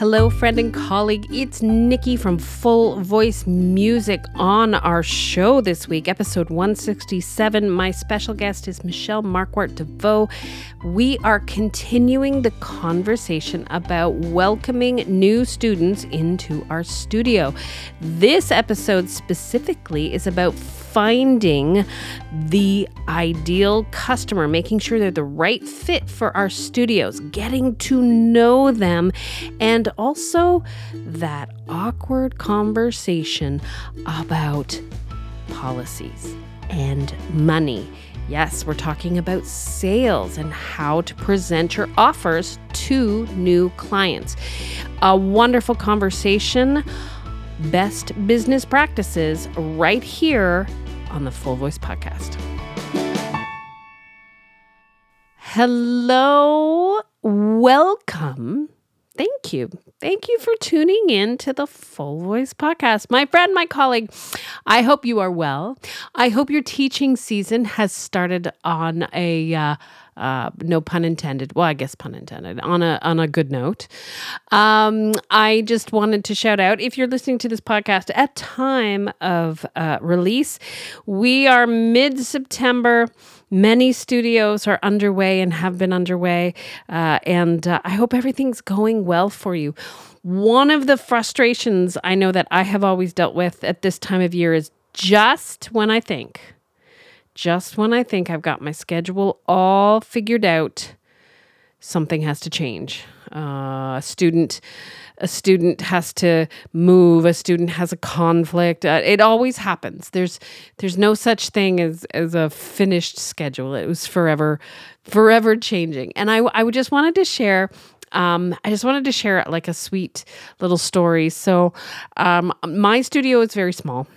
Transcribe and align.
Hello, 0.00 0.30
friend 0.30 0.58
and 0.58 0.72
colleague. 0.72 1.26
It's 1.30 1.60
Nikki 1.60 2.16
from 2.16 2.38
Full 2.38 3.00
Voice 3.00 3.46
Music 3.46 4.24
on 4.34 4.72
our 4.72 5.02
show 5.02 5.60
this 5.60 5.88
week, 5.88 6.08
episode 6.08 6.48
167. 6.48 7.68
My 7.68 7.90
special 7.90 8.32
guest 8.32 8.66
is 8.66 8.82
Michelle 8.82 9.22
Markwart 9.22 9.74
Deveaux. 9.74 10.30
We 10.82 11.18
are 11.18 11.40
continuing 11.40 12.40
the 12.40 12.50
conversation 12.52 13.66
about 13.68 14.14
welcoming 14.14 15.04
new 15.06 15.44
students 15.44 16.04
into 16.04 16.66
our 16.70 16.82
studio. 16.82 17.52
This 18.00 18.50
episode 18.50 19.10
specifically 19.10 20.14
is 20.14 20.26
about 20.26 20.54
finding 20.92 21.84
the 22.32 22.88
ideal 23.08 23.84
customer, 23.90 24.48
making 24.48 24.78
sure 24.78 24.98
they're 24.98 25.10
the 25.10 25.22
right 25.22 25.66
fit 25.66 26.08
for 26.08 26.36
our 26.36 26.48
studios, 26.48 27.20
getting 27.30 27.76
to 27.76 28.02
know 28.02 28.72
them, 28.72 29.12
and 29.60 29.88
also 29.98 30.64
that 30.92 31.50
awkward 31.68 32.38
conversation 32.38 33.60
about 34.06 34.80
policies 35.50 36.34
and 36.70 37.14
money. 37.32 37.88
Yes, 38.28 38.64
we're 38.64 38.74
talking 38.74 39.18
about 39.18 39.44
sales 39.44 40.38
and 40.38 40.52
how 40.52 41.00
to 41.02 41.14
present 41.16 41.76
your 41.76 41.88
offers 41.96 42.58
to 42.74 43.26
new 43.34 43.70
clients. 43.70 44.36
A 45.02 45.16
wonderful 45.16 45.74
conversation 45.74 46.84
best 47.64 48.12
business 48.26 48.64
practices 48.64 49.48
right 49.56 50.02
here 50.02 50.66
on 51.10 51.24
the 51.24 51.30
Full 51.30 51.56
Voice 51.56 51.78
Podcast. 51.78 52.40
Hello, 55.36 57.00
welcome. 57.22 58.68
Thank 59.16 59.52
you. 59.52 59.68
Thank 60.00 60.28
you 60.28 60.38
for 60.38 60.54
tuning 60.60 61.10
in 61.10 61.36
to 61.38 61.52
the 61.52 61.66
Full 61.66 62.20
Voice 62.20 62.54
Podcast. 62.54 63.10
My 63.10 63.26
friend, 63.26 63.52
my 63.52 63.66
colleague, 63.66 64.10
I 64.64 64.80
hope 64.80 65.04
you 65.04 65.18
are 65.18 65.30
well. 65.30 65.76
I 66.14 66.30
hope 66.30 66.48
your 66.48 66.62
teaching 66.62 67.16
season 67.16 67.66
has 67.66 67.92
started 67.92 68.50
on 68.64 69.08
a 69.12 69.54
uh, 69.54 69.76
uh, 70.20 70.50
no 70.62 70.80
pun 70.80 71.04
intended. 71.04 71.52
Well, 71.56 71.64
I 71.64 71.72
guess 71.72 71.94
pun 71.94 72.14
intended. 72.14 72.60
On 72.60 72.82
a 72.82 72.98
on 73.02 73.18
a 73.18 73.26
good 73.26 73.50
note, 73.50 73.88
um, 74.52 75.12
I 75.30 75.62
just 75.62 75.92
wanted 75.92 76.24
to 76.26 76.34
shout 76.34 76.60
out 76.60 76.80
if 76.80 76.96
you're 76.96 77.08
listening 77.08 77.38
to 77.38 77.48
this 77.48 77.60
podcast 77.60 78.10
at 78.14 78.36
time 78.36 79.10
of 79.20 79.64
uh, 79.74 79.98
release, 80.00 80.58
we 81.06 81.46
are 81.46 81.66
mid 81.66 82.20
September. 82.20 83.08
Many 83.50 83.92
studios 83.92 84.68
are 84.68 84.78
underway 84.82 85.40
and 85.40 85.52
have 85.52 85.76
been 85.76 85.92
underway, 85.92 86.54
uh, 86.88 87.18
and 87.24 87.66
uh, 87.66 87.80
I 87.84 87.90
hope 87.90 88.14
everything's 88.14 88.60
going 88.60 89.06
well 89.06 89.28
for 89.28 89.56
you. 89.56 89.74
One 90.22 90.70
of 90.70 90.86
the 90.86 90.96
frustrations 90.96 91.96
I 92.04 92.14
know 92.14 92.30
that 92.30 92.46
I 92.50 92.62
have 92.62 92.84
always 92.84 93.12
dealt 93.12 93.34
with 93.34 93.64
at 93.64 93.82
this 93.82 93.98
time 93.98 94.20
of 94.20 94.34
year 94.34 94.54
is 94.54 94.70
just 94.92 95.72
when 95.72 95.90
I 95.90 95.98
think 95.98 96.40
just 97.40 97.78
when 97.78 97.94
I 97.94 98.02
think 98.02 98.28
I've 98.28 98.42
got 98.42 98.60
my 98.60 98.70
schedule 98.70 99.40
all 99.48 100.02
figured 100.02 100.44
out, 100.44 100.94
something 101.80 102.20
has 102.20 102.38
to 102.40 102.50
change. 102.50 103.02
Uh, 103.34 103.96
a 103.96 104.02
student, 104.02 104.60
a 105.18 105.26
student 105.26 105.80
has 105.80 106.12
to 106.14 106.46
move. 106.74 107.24
A 107.24 107.32
student 107.32 107.70
has 107.70 107.94
a 107.94 107.96
conflict. 107.96 108.84
Uh, 108.84 109.00
it 109.02 109.22
always 109.22 109.56
happens. 109.56 110.10
There's, 110.10 110.38
there's 110.76 110.98
no 110.98 111.14
such 111.14 111.48
thing 111.48 111.80
as 111.80 112.04
as 112.12 112.34
a 112.34 112.50
finished 112.50 113.18
schedule. 113.18 113.74
It 113.74 113.86
was 113.86 114.06
forever, 114.06 114.60
forever 115.04 115.56
changing. 115.56 116.12
And 116.16 116.30
I, 116.30 116.42
I 116.52 116.70
just 116.70 116.92
wanted 116.92 117.14
to 117.14 117.24
share 117.24 117.70
um, 118.12 118.54
I 118.64 118.70
just 118.70 118.84
wanted 118.84 119.04
to 119.04 119.12
share 119.12 119.44
like 119.48 119.68
a 119.68 119.72
sweet 119.72 120.24
little 120.60 120.76
story. 120.76 121.30
So, 121.30 121.72
um, 122.16 122.52
my 122.66 123.02
studio 123.02 123.40
is 123.40 123.54
very 123.54 123.72
small. 123.72 124.08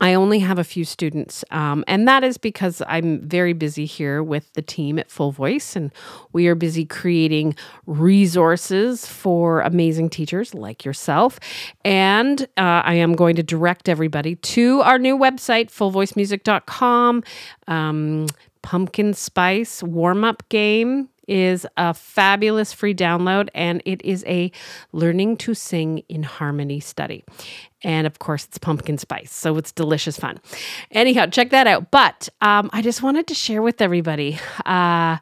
I 0.00 0.14
only 0.14 0.40
have 0.40 0.58
a 0.58 0.64
few 0.64 0.84
students, 0.84 1.44
um, 1.52 1.84
and 1.86 2.08
that 2.08 2.24
is 2.24 2.36
because 2.36 2.82
I'm 2.86 3.20
very 3.20 3.52
busy 3.52 3.86
here 3.86 4.22
with 4.22 4.52
the 4.54 4.62
team 4.62 4.98
at 4.98 5.08
Full 5.10 5.30
Voice, 5.30 5.76
and 5.76 5.92
we 6.32 6.48
are 6.48 6.56
busy 6.56 6.84
creating 6.84 7.54
resources 7.86 9.06
for 9.06 9.60
amazing 9.60 10.10
teachers 10.10 10.52
like 10.52 10.84
yourself. 10.84 11.38
And 11.84 12.42
uh, 12.56 12.82
I 12.84 12.94
am 12.94 13.14
going 13.14 13.36
to 13.36 13.42
direct 13.44 13.88
everybody 13.88 14.34
to 14.34 14.80
our 14.82 14.98
new 14.98 15.16
website, 15.16 15.70
fullvoicemusic.com. 15.70 17.22
Um, 17.68 18.26
pumpkin 18.62 19.12
spice 19.12 19.82
warm 19.82 20.24
up 20.24 20.42
game 20.48 21.08
is 21.28 21.66
a 21.76 21.94
fabulous 21.94 22.72
free 22.72 22.94
download 22.94 23.48
and 23.54 23.82
it 23.84 24.02
is 24.04 24.24
a 24.26 24.50
learning 24.92 25.36
to 25.38 25.54
sing 25.54 25.98
in 26.08 26.22
harmony 26.22 26.80
study. 26.80 27.24
And 27.82 28.06
of 28.06 28.18
course, 28.18 28.46
it's 28.46 28.58
pumpkin 28.58 28.96
spice, 28.96 29.32
so 29.32 29.56
it's 29.58 29.70
delicious 29.70 30.18
fun. 30.18 30.40
Anyhow, 30.90 31.26
check 31.26 31.50
that 31.50 31.66
out. 31.66 31.90
But 31.90 32.30
um, 32.40 32.70
I 32.72 32.80
just 32.80 33.02
wanted 33.02 33.26
to 33.26 33.34
share 33.34 33.60
with 33.60 33.82
everybody. 33.82 34.38
Uh, 34.64 35.18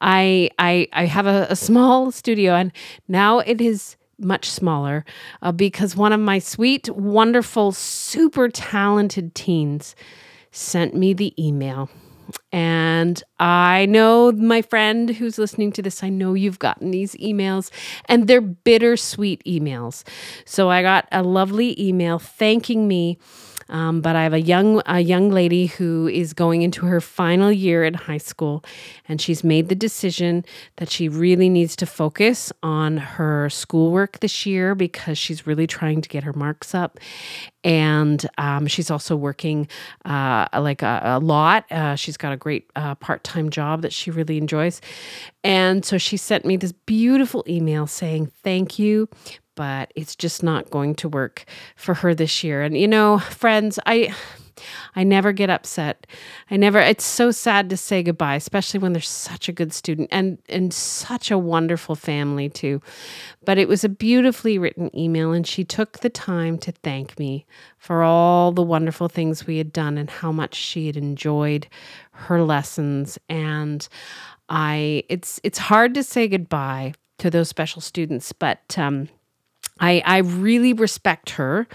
I 0.00 0.50
I 0.58 0.88
I 0.92 1.04
have 1.04 1.26
a, 1.26 1.46
a 1.50 1.56
small 1.56 2.10
studio, 2.10 2.54
and 2.54 2.72
now 3.06 3.40
it 3.40 3.60
is 3.60 3.96
much 4.18 4.48
smaller 4.48 5.04
uh, 5.42 5.52
because 5.52 5.94
one 5.94 6.12
of 6.12 6.20
my 6.20 6.38
sweet, 6.38 6.88
wonderful, 6.88 7.72
super 7.72 8.48
talented 8.48 9.34
teens 9.34 9.94
sent 10.50 10.94
me 10.94 11.12
the 11.12 11.34
email 11.42 11.90
and 12.52 13.22
I 13.38 13.86
know 13.86 14.32
my 14.32 14.62
friend 14.62 15.10
who's 15.10 15.38
listening 15.38 15.72
to 15.72 15.82
this, 15.82 16.02
I 16.02 16.08
know 16.08 16.34
you've 16.34 16.58
gotten 16.58 16.90
these 16.90 17.14
emails 17.16 17.70
and 18.06 18.28
they're 18.28 18.40
bittersweet 18.40 19.42
emails. 19.44 20.04
So 20.44 20.70
I 20.70 20.82
got 20.82 21.08
a 21.12 21.22
lovely 21.22 21.80
email 21.80 22.18
thanking 22.18 22.88
me 22.88 23.18
um, 23.68 24.00
but 24.00 24.16
I 24.16 24.22
have 24.22 24.32
a 24.32 24.40
young 24.40 24.80
a 24.86 25.00
young 25.00 25.30
lady 25.30 25.66
who 25.66 26.08
is 26.08 26.32
going 26.32 26.62
into 26.62 26.86
her 26.86 27.00
final 27.00 27.50
year 27.50 27.84
in 27.84 27.94
high 27.94 28.18
school, 28.18 28.64
and 29.08 29.20
she's 29.20 29.42
made 29.42 29.68
the 29.68 29.74
decision 29.74 30.44
that 30.76 30.90
she 30.90 31.08
really 31.08 31.48
needs 31.48 31.74
to 31.76 31.86
focus 31.86 32.52
on 32.62 32.96
her 32.96 33.50
schoolwork 33.50 34.20
this 34.20 34.46
year 34.46 34.74
because 34.74 35.18
she's 35.18 35.46
really 35.46 35.66
trying 35.66 36.00
to 36.00 36.08
get 36.08 36.22
her 36.22 36.32
marks 36.32 36.74
up, 36.74 36.98
and 37.64 38.28
um, 38.38 38.66
she's 38.66 38.90
also 38.90 39.16
working 39.16 39.68
uh, 40.04 40.46
like 40.54 40.82
a, 40.82 41.00
a 41.04 41.18
lot. 41.18 41.70
Uh, 41.70 41.96
she's 41.96 42.16
got 42.16 42.32
a 42.32 42.36
great 42.36 42.70
uh, 42.76 42.94
part 42.94 43.24
time 43.24 43.50
job 43.50 43.82
that 43.82 43.92
she 43.92 44.10
really 44.10 44.38
enjoys, 44.38 44.80
and 45.42 45.84
so 45.84 45.98
she 45.98 46.16
sent 46.16 46.44
me 46.44 46.56
this 46.56 46.72
beautiful 46.72 47.44
email 47.48 47.86
saying 47.86 48.30
thank 48.42 48.78
you 48.78 49.08
but 49.56 49.92
it's 49.96 50.14
just 50.14 50.42
not 50.42 50.70
going 50.70 50.94
to 50.96 51.08
work 51.08 51.44
for 51.74 51.94
her 51.94 52.14
this 52.14 52.44
year. 52.44 52.62
And 52.62 52.78
you 52.78 52.86
know, 52.86 53.18
friends, 53.18 53.78
I 53.86 54.14
I 54.94 55.04
never 55.04 55.32
get 55.32 55.50
upset. 55.50 56.06
I 56.50 56.56
never 56.56 56.78
it's 56.78 57.04
so 57.04 57.30
sad 57.30 57.68
to 57.70 57.76
say 57.76 58.02
goodbye, 58.02 58.36
especially 58.36 58.80
when 58.80 58.92
there's 58.92 59.08
such 59.08 59.48
a 59.48 59.52
good 59.52 59.72
student 59.72 60.08
and 60.12 60.38
and 60.48 60.72
such 60.72 61.30
a 61.30 61.38
wonderful 61.38 61.94
family 61.94 62.48
too. 62.48 62.80
But 63.44 63.58
it 63.58 63.68
was 63.68 63.84
a 63.84 63.88
beautifully 63.88 64.58
written 64.58 64.96
email 64.96 65.32
and 65.32 65.46
she 65.46 65.64
took 65.64 65.98
the 65.98 66.10
time 66.10 66.58
to 66.58 66.72
thank 66.72 67.18
me 67.18 67.46
for 67.78 68.02
all 68.02 68.52
the 68.52 68.62
wonderful 68.62 69.08
things 69.08 69.46
we 69.46 69.58
had 69.58 69.72
done 69.72 69.98
and 69.98 70.08
how 70.08 70.32
much 70.32 70.54
she 70.54 70.86
had 70.86 70.96
enjoyed 70.96 71.66
her 72.12 72.42
lessons 72.42 73.18
and 73.28 73.86
I 74.48 75.02
it's 75.08 75.40
it's 75.42 75.58
hard 75.58 75.94
to 75.94 76.02
say 76.02 76.28
goodbye 76.28 76.94
to 77.18 77.30
those 77.30 77.48
special 77.48 77.80
students, 77.82 78.32
but 78.32 78.78
um 78.78 79.08
I, 79.78 80.02
I 80.04 80.18
really 80.18 80.72
respect 80.72 81.30
her 81.30 81.66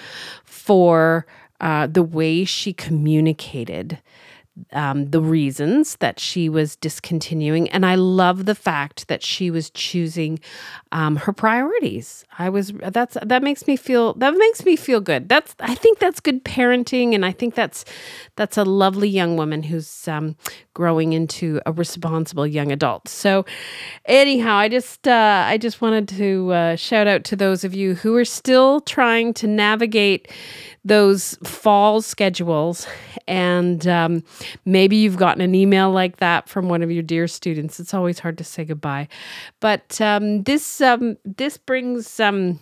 for 0.44 1.26
uh, 1.60 1.88
the 1.88 2.04
way 2.04 2.44
she 2.46 2.74
communicated 2.74 4.00
um, 4.74 5.10
the 5.12 5.22
reasons 5.22 5.96
that 5.98 6.20
she 6.20 6.50
was 6.50 6.76
discontinuing. 6.76 7.70
And 7.70 7.86
I 7.86 7.96
love 7.96 8.46
the 8.46 8.56
fact 8.56 9.08
that 9.08 9.24
she 9.24 9.50
was 9.50 9.70
choosing 9.70 10.40
um, 10.92 11.16
her 11.16 11.34
priorities. 11.34 12.26
I 12.38 12.50
was 12.50 12.74
that's 12.90 13.18
that 13.22 13.44
makes 13.44 13.68
me 13.68 13.76
feel 13.78 14.14
that 14.16 14.34
makes 14.34 14.66
me 14.66 14.76
feel 14.76 15.00
good. 15.00 15.30
That's 15.30 15.56
I 15.60 15.76
think 15.76 16.00
that's 16.00 16.20
good 16.20 16.44
parenting, 16.44 17.16
and 17.16 17.26
I 17.26 17.32
think 17.32 17.56
that's 17.56 17.86
that's 18.36 18.58
a 18.58 18.64
lovely 18.64 19.10
young 19.10 19.38
woman 19.38 19.64
who's 19.64 20.08
um, 20.08 20.36
growing 20.74 21.14
into 21.14 21.62
a 21.66 21.72
responsible 21.72 22.48
young 22.48 22.72
adult. 22.72 23.08
So, 23.08 23.46
anyhow, 24.06 24.56
I 24.56 24.68
just 24.68 25.08
uh, 25.08 25.46
I 25.48 25.58
just 25.58 25.82
wanted 25.82 26.08
to 26.10 26.52
uh, 26.52 26.76
shout 26.76 27.08
out 27.08 27.24
to 27.26 27.36
those 27.36 27.64
of 27.64 27.74
you 27.74 27.96
who 27.96 28.16
are 28.18 28.26
still 28.26 28.82
trying 28.82 29.34
to 29.36 29.48
navigate 29.48 30.30
those 30.86 31.38
fall 31.44 32.02
schedules. 32.02 32.88
And 33.28 33.88
um, 33.88 34.24
maybe 34.66 34.98
you've 34.98 35.18
gotten 35.18 35.42
an 35.42 35.56
email 35.56 35.92
like 35.92 36.18
that 36.18 36.50
from 36.50 36.70
one 36.70 36.82
of 36.84 36.92
your 36.92 37.04
dear 37.04 37.28
students. 37.28 37.80
It's 37.80 37.94
always 37.94 38.20
hard 38.20 38.38
to 38.40 38.44
say 38.44 38.66
goodbye. 38.66 39.08
But 39.60 40.02
um, 40.02 40.44
this 40.44 40.82
um, 40.82 41.18
this 41.26 41.58
brings 41.58 42.20
um, 42.20 42.60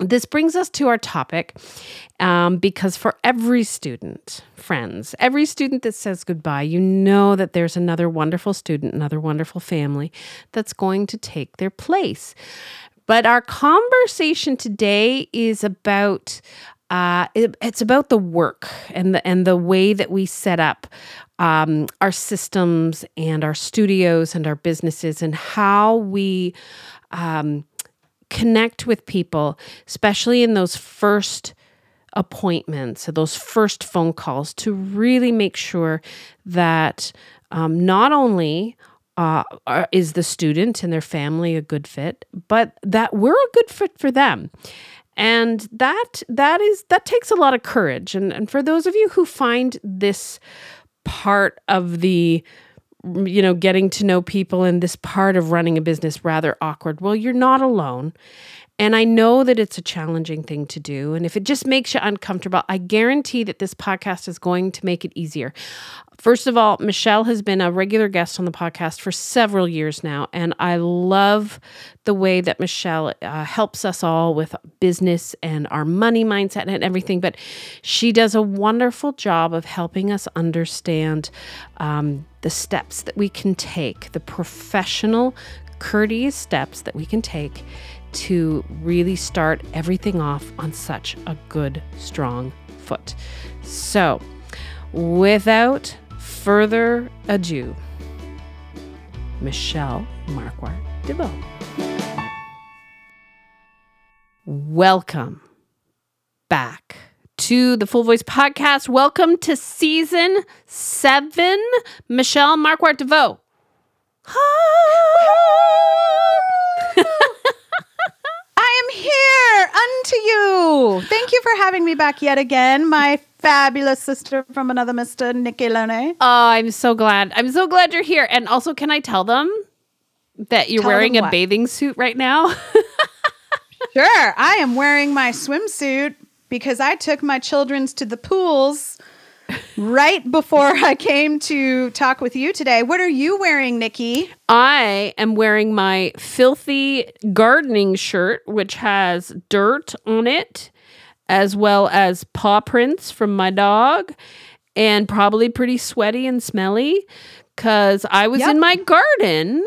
this 0.00 0.26
brings 0.26 0.56
us 0.56 0.68
to 0.70 0.88
our 0.88 0.98
topic 0.98 1.56
um, 2.20 2.58
because 2.58 2.96
for 2.96 3.16
every 3.24 3.64
student, 3.64 4.42
friends, 4.54 5.14
every 5.18 5.46
student 5.46 5.82
that 5.82 5.94
says 5.94 6.24
goodbye, 6.24 6.62
you 6.62 6.80
know 6.80 7.36
that 7.36 7.54
there's 7.54 7.76
another 7.76 8.08
wonderful 8.08 8.54
student, 8.54 8.94
another 8.94 9.20
wonderful 9.20 9.60
family 9.60 10.12
that's 10.52 10.74
going 10.74 11.06
to 11.06 11.16
take 11.18 11.56
their 11.58 11.70
place 11.70 12.34
But 13.06 13.26
our 13.26 13.40
conversation 13.42 14.56
today 14.56 15.28
is 15.32 15.64
about 15.64 16.40
uh, 16.90 17.26
it, 17.34 17.56
it's 17.60 17.80
about 17.80 18.08
the 18.08 18.18
work 18.18 18.68
and 18.90 19.14
the 19.14 19.26
and 19.26 19.46
the 19.46 19.56
way 19.56 19.92
that 19.92 20.10
we 20.10 20.24
set 20.26 20.60
up 20.60 20.86
um, 21.38 21.86
our 22.00 22.12
systems 22.12 23.04
and 23.16 23.44
our 23.44 23.54
studios 23.54 24.34
and 24.34 24.46
our 24.46 24.54
businesses 24.54 25.20
and 25.20 25.34
how 25.34 25.96
we 25.96 26.54
um, 27.10 27.64
connect 28.30 28.86
with 28.86 29.04
people, 29.06 29.58
especially 29.86 30.42
in 30.42 30.54
those 30.54 30.76
first 30.76 31.54
appointments, 32.14 33.06
those 33.06 33.36
first 33.36 33.84
phone 33.84 34.12
calls, 34.12 34.54
to 34.54 34.72
really 34.72 35.32
make 35.32 35.56
sure 35.56 36.00
that 36.44 37.12
um, 37.50 37.84
not 37.84 38.12
only 38.12 38.76
uh, 39.16 39.42
is 39.92 40.12
the 40.12 40.22
student 40.22 40.82
and 40.82 40.92
their 40.92 41.00
family 41.00 41.56
a 41.56 41.62
good 41.62 41.86
fit, 41.86 42.24
but 42.48 42.78
that 42.82 43.14
we're 43.14 43.32
a 43.32 43.52
good 43.54 43.70
fit 43.70 43.98
for 43.98 44.10
them. 44.10 44.50
And 45.16 45.66
that 45.72 46.22
that 46.28 46.60
is 46.60 46.84
that 46.88 47.06
takes 47.06 47.30
a 47.30 47.34
lot 47.34 47.54
of 47.54 47.62
courage. 47.62 48.14
And, 48.14 48.32
and 48.32 48.50
for 48.50 48.62
those 48.62 48.86
of 48.86 48.94
you 48.94 49.08
who 49.10 49.24
find 49.24 49.78
this 49.82 50.38
part 51.04 51.58
of 51.68 52.00
the 52.00 52.44
mm, 53.04 53.30
you 53.30 53.40
know 53.40 53.54
getting 53.54 53.88
to 53.90 54.04
know 54.04 54.20
people 54.20 54.64
and 54.64 54.82
this 54.82 54.96
part 54.96 55.36
of 55.36 55.50
running 55.52 55.78
a 55.78 55.80
business 55.80 56.24
rather 56.24 56.56
awkward, 56.60 57.00
well, 57.00 57.16
you're 57.16 57.32
not 57.32 57.62
alone. 57.62 58.12
And 58.78 58.94
I 58.94 59.04
know 59.04 59.42
that 59.42 59.58
it's 59.58 59.78
a 59.78 59.82
challenging 59.82 60.42
thing 60.42 60.66
to 60.66 60.78
do. 60.78 61.14
And 61.14 61.24
if 61.24 61.36
it 61.36 61.44
just 61.44 61.66
makes 61.66 61.94
you 61.94 62.00
uncomfortable, 62.02 62.62
I 62.68 62.76
guarantee 62.76 63.42
that 63.44 63.58
this 63.58 63.72
podcast 63.72 64.28
is 64.28 64.38
going 64.38 64.70
to 64.72 64.84
make 64.84 65.04
it 65.04 65.12
easier. 65.14 65.54
First 66.18 66.46
of 66.46 66.56
all, 66.56 66.76
Michelle 66.80 67.24
has 67.24 67.40
been 67.40 67.60
a 67.60 67.70
regular 67.70 68.08
guest 68.08 68.38
on 68.38 68.44
the 68.44 68.52
podcast 68.52 69.00
for 69.00 69.12
several 69.12 69.68
years 69.68 70.02
now. 70.02 70.28
And 70.32 70.54
I 70.58 70.76
love 70.76 71.58
the 72.04 72.14
way 72.14 72.40
that 72.40 72.60
Michelle 72.60 73.14
uh, 73.22 73.44
helps 73.44 73.84
us 73.84 74.02
all 74.02 74.34
with 74.34 74.54
business 74.80 75.34
and 75.42 75.66
our 75.70 75.84
money 75.84 76.24
mindset 76.24 76.68
and 76.68 76.82
everything. 76.84 77.20
But 77.20 77.36
she 77.82 78.12
does 78.12 78.34
a 78.34 78.42
wonderful 78.42 79.12
job 79.12 79.54
of 79.54 79.64
helping 79.64 80.10
us 80.10 80.26
understand 80.36 81.30
um, 81.78 82.26
the 82.42 82.50
steps 82.50 83.02
that 83.02 83.16
we 83.16 83.28
can 83.28 83.54
take, 83.54 84.12
the 84.12 84.20
professional, 84.20 85.34
courteous 85.78 86.34
steps 86.34 86.82
that 86.82 86.94
we 86.94 87.04
can 87.04 87.20
take 87.20 87.62
to 88.12 88.64
really 88.82 89.16
start 89.16 89.62
everything 89.74 90.20
off 90.20 90.52
on 90.58 90.72
such 90.72 91.16
a 91.26 91.36
good, 91.48 91.82
strong 91.98 92.52
foot. 92.78 93.14
So, 93.62 94.20
without 94.92 95.96
further 96.18 97.08
ado, 97.28 97.74
Michelle 99.40 100.06
Markwart 100.26 100.80
Deveaux. 101.02 101.30
Welcome 104.46 105.40
back 106.48 106.96
to 107.38 107.76
the 107.76 107.86
Full 107.86 108.04
Voice 108.04 108.22
Podcast. 108.22 108.88
Welcome 108.88 109.36
to 109.38 109.56
season 109.56 110.42
seven, 110.66 111.62
Michelle 112.08 112.56
Markwart 112.56 112.96
Deveaux. 112.96 113.40
Am 118.86 118.96
here 118.96 119.70
unto 119.74 120.16
you. 120.16 121.02
Thank 121.08 121.32
you 121.32 121.40
for 121.42 121.50
having 121.56 121.84
me 121.84 121.94
back 121.94 122.22
yet 122.22 122.38
again, 122.38 122.88
my 122.88 123.18
fabulous 123.38 124.00
sister 124.00 124.44
from 124.52 124.70
another 124.70 124.92
Mr. 124.92 125.34
Nikki 125.34 125.68
Loney. 125.68 126.10
Oh, 126.12 126.16
I'm 126.20 126.70
so 126.70 126.94
glad. 126.94 127.32
I'm 127.34 127.50
so 127.50 127.66
glad 127.66 127.92
you're 127.92 128.02
here. 128.02 128.28
And 128.30 128.46
also, 128.48 128.74
can 128.74 128.90
I 128.90 129.00
tell 129.00 129.24
them 129.24 129.50
that 130.50 130.70
you're 130.70 130.82
Tell 130.82 130.90
wearing 130.90 131.16
a 131.16 131.22
what? 131.22 131.30
bathing 131.30 131.66
suit 131.66 131.96
right 131.96 132.16
now? 132.16 132.54
Sure, 133.92 134.34
I 134.36 134.56
am 134.56 134.74
wearing 134.74 135.14
my 135.14 135.30
swimsuit 135.30 136.14
because 136.48 136.80
I 136.80 136.96
took 136.96 137.22
my 137.22 137.38
children's 137.38 137.94
to 137.94 138.04
the 138.04 138.16
pools 138.18 138.95
right 139.76 140.28
before 140.30 140.66
I 140.68 140.94
came 140.94 141.38
to 141.40 141.90
talk 141.90 142.20
with 142.20 142.34
you 142.36 142.52
today. 142.52 142.82
What 142.82 143.00
are 143.00 143.08
you 143.08 143.38
wearing, 143.38 143.78
Nikki? 143.78 144.30
I 144.48 145.14
am 145.18 145.34
wearing 145.34 145.74
my 145.74 146.12
filthy 146.18 147.10
gardening 147.32 147.94
shirt, 147.94 148.42
which 148.46 148.74
has 148.76 149.32
dirt 149.48 149.94
on 150.06 150.26
it, 150.26 150.70
as 151.28 151.56
well 151.56 151.88
as 151.88 152.24
paw 152.24 152.60
prints 152.60 153.10
from 153.10 153.34
my 153.36 153.50
dog, 153.50 154.12
and 154.74 155.08
probably 155.08 155.48
pretty 155.48 155.78
sweaty 155.78 156.26
and 156.26 156.42
smelly 156.42 157.04
because 157.54 158.04
I 158.10 158.28
was 158.28 158.40
Yep. 158.40 158.50
in 158.50 158.60
my 158.60 158.76
garden. 158.76 159.64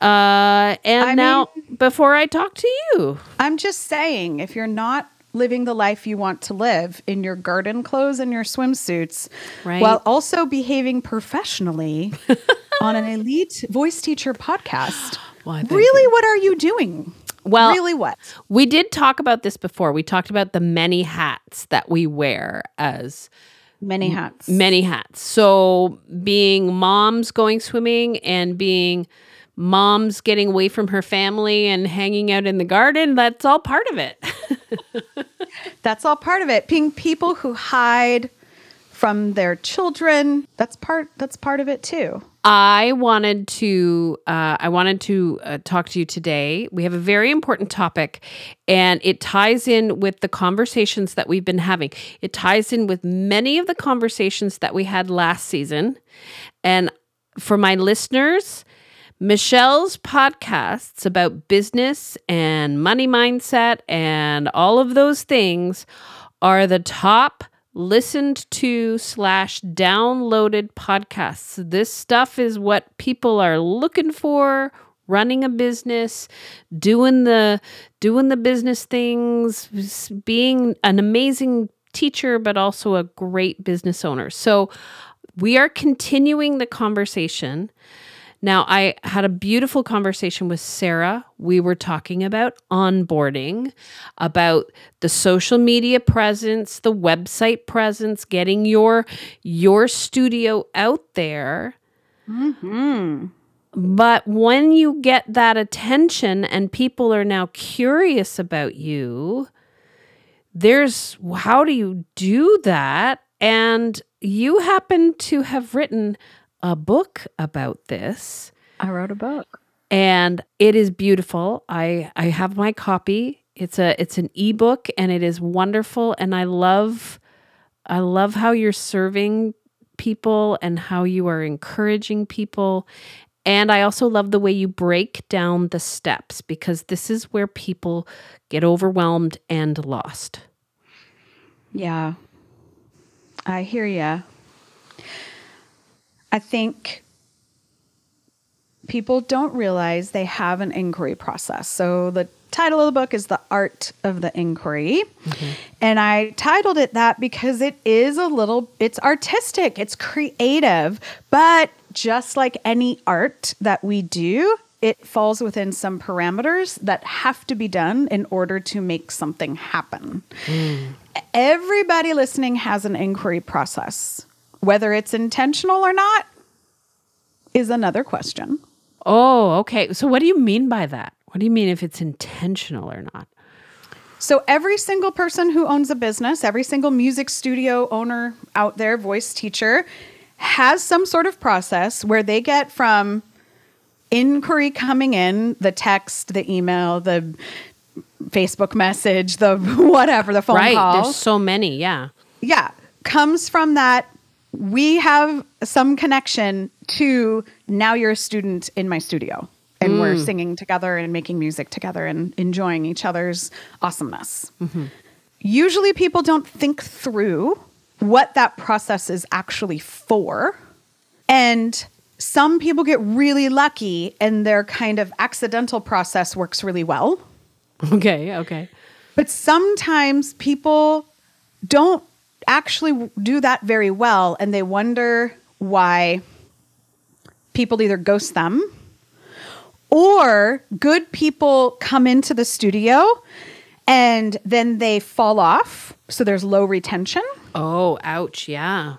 Uh, 0.00 0.76
and 0.84 1.08
I 1.10 1.14
now, 1.14 1.48
before 1.78 2.14
I 2.14 2.26
talk 2.26 2.54
to 2.56 2.68
you, 2.92 3.18
I'm 3.40 3.56
just 3.56 3.80
saying, 3.84 4.40
if 4.40 4.54
you're 4.54 4.66
not 4.66 5.10
living 5.36 5.64
the 5.64 5.74
life 5.74 6.06
you 6.06 6.16
want 6.16 6.40
to 6.42 6.54
live 6.54 7.00
in 7.06 7.22
your 7.22 7.36
garden 7.36 7.82
clothes 7.82 8.18
and 8.18 8.32
your 8.32 8.42
swimsuits, 8.44 9.28
Right. 9.64 9.80
while 9.80 10.02
also 10.04 10.46
behaving 10.46 11.02
professionally 11.02 12.12
on 12.80 12.96
an 12.96 13.04
elite 13.04 13.64
voice 13.70 14.00
teacher 14.00 14.32
podcast, 14.34 15.18
thank 15.44 15.70
really, 15.70 16.06
what 16.08 16.24
are 16.24 16.36
you 16.38 16.56
doing? 16.56 17.12
Well, 17.44 17.70
really, 17.70 17.94
what? 17.94 18.18
We 18.48 18.66
did 18.66 18.90
talk 18.90 19.20
about 19.20 19.44
this 19.44 19.56
before. 19.56 19.92
We 19.92 20.02
talked 20.02 20.30
about 20.30 20.52
the 20.52 20.58
many 20.60 21.02
hats 21.02 21.66
that 21.66 21.88
we 21.88 22.04
wear 22.06 22.62
as 22.76 23.30
Many 23.80 24.08
hats. 24.08 24.48
many 24.48 24.80
hats. 24.82 25.20
So 25.20 26.00
being 26.24 26.74
moms 26.74 27.30
going 27.30 27.60
swimming 27.60 28.16
and 28.18 28.58
being 28.58 29.06
moms 29.54 30.20
getting 30.20 30.48
away 30.48 30.68
from 30.68 30.88
her 30.88 31.02
family 31.02 31.66
and 31.66 31.86
hanging 31.86 32.32
out 32.32 32.46
in 32.46 32.58
the 32.58 32.64
garden, 32.64 33.14
that's 33.14 33.44
all 33.44 33.58
part 33.60 33.86
of 33.92 33.98
it. 33.98 34.18
That's 35.82 36.04
all 36.04 36.16
part 36.16 36.42
of 36.42 36.48
it. 36.48 36.68
Being 36.68 36.92
people 36.92 37.34
who 37.34 37.54
hide 37.54 38.30
from 38.96 39.34
their 39.34 39.56
children. 39.56 40.48
That's 40.56 40.74
part. 40.74 41.08
That's 41.18 41.36
part 41.36 41.60
of 41.60 41.68
it 41.68 41.82
too. 41.82 42.22
I 42.44 42.92
wanted 42.92 43.46
to 43.48 44.16
uh, 44.26 44.56
I 44.58 44.70
wanted 44.70 45.02
to 45.02 45.40
uh, 45.42 45.58
talk 45.64 45.90
to 45.90 45.98
you 45.98 46.06
today. 46.06 46.66
We 46.72 46.82
have 46.84 46.94
a 46.94 46.98
very 46.98 47.30
important 47.30 47.70
topic, 47.70 48.22
and 48.66 49.00
it 49.04 49.20
ties 49.20 49.68
in 49.68 50.00
with 50.00 50.20
the 50.20 50.28
conversations 50.28 51.14
that 51.14 51.28
we've 51.28 51.44
been 51.44 51.58
having. 51.58 51.90
It 52.22 52.32
ties 52.32 52.72
in 52.72 52.86
with 52.86 53.04
many 53.04 53.58
of 53.58 53.66
the 53.66 53.74
conversations 53.74 54.58
that 54.58 54.74
we 54.74 54.84
had 54.84 55.10
last 55.10 55.46
season. 55.46 55.98
And 56.64 56.90
for 57.38 57.58
my 57.58 57.74
listeners, 57.74 58.64
Michelle's 59.18 59.96
podcasts 59.96 61.06
about 61.06 61.48
business 61.48 62.18
and 62.28 62.82
money 62.82 63.08
mindset 63.08 63.80
and 63.88 64.50
all 64.52 64.78
of 64.78 64.94
those 64.94 65.22
things 65.22 65.86
are 66.42 66.66
the 66.66 66.80
top 66.80 67.42
listened 67.72 68.50
to 68.50 68.98
slash 68.98 69.60
downloaded 69.62 70.68
podcasts. 70.74 71.70
This 71.70 71.90
stuff 71.90 72.38
is 72.38 72.58
what 72.58 72.96
people 72.98 73.40
are 73.40 73.58
looking 73.58 74.12
for 74.12 74.70
running 75.08 75.44
a 75.44 75.48
business 75.48 76.28
doing 76.78 77.24
the 77.24 77.60
doing 78.00 78.28
the 78.28 78.36
business 78.36 78.84
things 78.84 79.68
being 80.24 80.74
an 80.82 80.98
amazing 80.98 81.68
teacher 81.92 82.38
but 82.38 82.56
also 82.56 82.96
a 82.96 83.04
great 83.04 83.62
business 83.62 84.04
owner 84.04 84.28
so 84.28 84.68
we 85.36 85.56
are 85.56 85.68
continuing 85.68 86.58
the 86.58 86.66
conversation 86.66 87.70
now, 88.42 88.64
I 88.68 88.94
had 89.02 89.24
a 89.24 89.30
beautiful 89.30 89.82
conversation 89.82 90.48
with 90.48 90.60
Sarah. 90.60 91.24
We 91.38 91.58
were 91.58 91.74
talking 91.74 92.22
about 92.22 92.54
onboarding, 92.70 93.72
about 94.18 94.70
the 95.00 95.08
social 95.08 95.58
media 95.58 96.00
presence, 96.00 96.80
the 96.80 96.92
website 96.92 97.66
presence, 97.66 98.24
getting 98.24 98.66
your 98.66 99.06
your 99.42 99.88
studio 99.88 100.66
out 100.74 101.14
there. 101.14 101.74
Mm-hmm. 102.28 103.26
But 103.72 104.26
when 104.26 104.72
you 104.72 105.00
get 105.00 105.24
that 105.32 105.56
attention 105.56 106.44
and 106.44 106.72
people 106.72 107.12
are 107.12 107.24
now 107.24 107.46
curious 107.52 108.38
about 108.38 108.74
you, 108.74 109.48
there's 110.54 111.16
how 111.36 111.64
do 111.64 111.72
you 111.72 112.04
do 112.14 112.60
that? 112.64 113.22
And 113.40 114.00
you 114.20 114.58
happen 114.60 115.14
to 115.18 115.42
have 115.42 115.74
written 115.74 116.16
a 116.62 116.74
book 116.76 117.26
about 117.38 117.86
this 117.88 118.52
I 118.80 118.90
wrote 118.90 119.10
a 119.10 119.14
book. 119.14 119.60
and 119.90 120.42
it 120.58 120.74
is 120.74 120.90
beautiful. 120.90 121.64
I 121.68 122.10
I 122.16 122.26
have 122.26 122.56
my 122.56 122.72
copy. 122.72 123.44
It's 123.54 123.78
a 123.78 124.00
it's 124.00 124.18
an 124.18 124.30
ebook 124.34 124.88
and 124.98 125.10
it 125.12 125.22
is 125.22 125.40
wonderful 125.40 126.14
and 126.18 126.34
I 126.34 126.44
love 126.44 127.18
I 127.86 128.00
love 128.00 128.34
how 128.34 128.50
you're 128.52 128.72
serving 128.72 129.54
people 129.96 130.58
and 130.60 130.78
how 130.78 131.04
you 131.04 131.26
are 131.28 131.42
encouraging 131.42 132.26
people. 132.26 132.86
And 133.46 133.70
I 133.70 133.82
also 133.82 134.08
love 134.08 134.32
the 134.32 134.40
way 134.40 134.50
you 134.50 134.66
break 134.68 135.26
down 135.28 135.68
the 135.68 135.78
steps 135.78 136.42
because 136.42 136.82
this 136.84 137.08
is 137.10 137.32
where 137.32 137.46
people 137.46 138.08
get 138.48 138.64
overwhelmed 138.64 139.38
and 139.48 139.82
lost. 139.86 140.40
Yeah. 141.72 142.14
I 143.46 143.62
hear 143.62 143.86
ya. 143.86 144.22
I 146.32 146.38
think 146.38 147.02
people 148.88 149.20
don't 149.20 149.54
realize 149.54 150.10
they 150.10 150.24
have 150.24 150.60
an 150.60 150.72
inquiry 150.72 151.14
process. 151.14 151.68
So 151.68 152.10
the 152.10 152.28
title 152.50 152.80
of 152.80 152.86
the 152.86 152.98
book 152.98 153.12
is 153.12 153.26
The 153.26 153.40
Art 153.50 153.92
of 154.04 154.20
the 154.20 154.36
Inquiry. 154.38 155.02
Mm-hmm. 155.24 155.50
And 155.80 156.00
I 156.00 156.30
titled 156.30 156.78
it 156.78 156.94
that 156.94 157.20
because 157.20 157.60
it 157.60 157.76
is 157.84 158.16
a 158.16 158.26
little, 158.26 158.70
it's 158.78 158.98
artistic, 159.00 159.78
it's 159.78 159.94
creative, 159.94 161.00
but 161.30 161.70
just 161.92 162.36
like 162.36 162.56
any 162.64 163.00
art 163.06 163.54
that 163.60 163.82
we 163.82 164.02
do, 164.02 164.56
it 164.82 165.06
falls 165.06 165.40
within 165.40 165.72
some 165.72 165.98
parameters 165.98 166.78
that 166.80 167.02
have 167.04 167.46
to 167.46 167.54
be 167.54 167.68
done 167.68 168.08
in 168.08 168.26
order 168.30 168.60
to 168.60 168.80
make 168.80 169.10
something 169.10 169.56
happen. 169.56 170.22
Mm. 170.44 170.92
Everybody 171.34 172.14
listening 172.14 172.56
has 172.56 172.84
an 172.84 172.94
inquiry 172.94 173.40
process. 173.40 174.26
Whether 174.66 174.92
it's 174.92 175.14
intentional 175.14 175.76
or 175.76 175.92
not 175.92 176.26
is 177.54 177.70
another 177.70 178.04
question. 178.04 178.58
Oh, 179.06 179.52
okay. 179.60 179.92
So 179.92 180.06
what 180.06 180.18
do 180.18 180.26
you 180.26 180.38
mean 180.38 180.68
by 180.68 180.86
that? 180.86 181.14
What 181.26 181.38
do 181.40 181.44
you 181.44 181.50
mean 181.50 181.68
if 181.68 181.82
it's 181.82 182.00
intentional 182.00 182.90
or 182.90 183.04
not? 183.14 183.28
So, 184.18 184.42
every 184.48 184.78
single 184.78 185.12
person 185.12 185.50
who 185.50 185.66
owns 185.66 185.90
a 185.90 185.94
business, 185.94 186.42
every 186.42 186.62
single 186.62 186.90
music 186.90 187.28
studio 187.28 187.86
owner 187.90 188.34
out 188.54 188.78
there, 188.78 188.96
voice 188.96 189.34
teacher, 189.34 189.84
has 190.38 190.82
some 190.82 191.04
sort 191.04 191.26
of 191.26 191.38
process 191.38 192.04
where 192.04 192.22
they 192.22 192.40
get 192.40 192.72
from 192.72 193.22
inquiry 194.10 194.70
coming 194.70 195.14
in, 195.14 195.56
the 195.60 195.70
text, 195.70 196.32
the 196.32 196.50
email, 196.50 197.00
the 197.00 197.34
Facebook 198.30 198.74
message, 198.74 199.36
the 199.36 199.58
whatever, 199.76 200.32
the 200.32 200.42
phone 200.42 200.56
right. 200.56 200.74
call. 200.74 201.02
There's 201.02 201.16
so 201.16 201.38
many. 201.38 201.76
Yeah. 201.76 202.08
yeah, 202.40 202.70
comes 203.04 203.48
from 203.48 203.74
that. 203.74 204.06
We 204.52 204.96
have 204.96 205.44
some 205.62 205.96
connection 205.96 206.70
to 206.88 207.44
now 207.68 207.94
you're 207.94 208.12
a 208.12 208.16
student 208.16 208.70
in 208.76 208.88
my 208.88 208.98
studio 208.98 209.48
and 209.80 210.00
we're 210.00 210.14
mm. 210.14 210.24
singing 210.24 210.56
together 210.56 210.96
and 210.96 211.12
making 211.12 211.38
music 211.38 211.70
together 211.70 212.06
and 212.06 212.32
enjoying 212.38 212.86
each 212.86 213.04
other's 213.04 213.50
awesomeness. 213.82 214.50
Mm-hmm. 214.60 214.86
Usually 215.40 215.92
people 215.92 216.22
don't 216.22 216.46
think 216.46 216.82
through 216.82 217.58
what 217.98 218.34
that 218.34 218.56
process 218.56 219.10
is 219.10 219.26
actually 219.32 219.78
for. 219.78 220.58
And 221.28 221.86
some 222.18 222.58
people 222.58 222.84
get 222.84 223.00
really 223.00 223.48
lucky 223.48 224.16
and 224.20 224.46
their 224.46 224.64
kind 224.64 224.98
of 224.98 225.12
accidental 225.18 225.80
process 225.80 226.34
works 226.34 226.64
really 226.64 226.84
well. 226.84 227.18
Okay. 227.92 228.34
Okay. 228.34 228.70
But 229.16 229.28
sometimes 229.28 230.32
people 230.34 231.04
don't 231.66 232.02
actually 232.46 233.10
do 233.22 233.40
that 233.40 233.62
very 233.62 233.90
well 233.90 234.36
and 234.38 234.52
they 234.52 234.62
wonder 234.62 235.34
why 235.58 236.20
people 237.52 237.80
either 237.80 237.96
ghost 237.96 238.34
them 238.34 238.62
or 239.90 240.62
good 240.78 241.10
people 241.12 241.72
come 241.80 242.06
into 242.06 242.34
the 242.34 242.44
studio 242.44 243.06
and 243.86 244.36
then 244.44 244.78
they 244.78 245.00
fall 245.00 245.38
off. 245.38 245.96
So 246.08 246.24
there's 246.24 246.44
low 246.44 246.64
retention. 246.64 247.22
Oh, 247.54 247.98
ouch. 248.02 248.48
Yeah. 248.48 248.96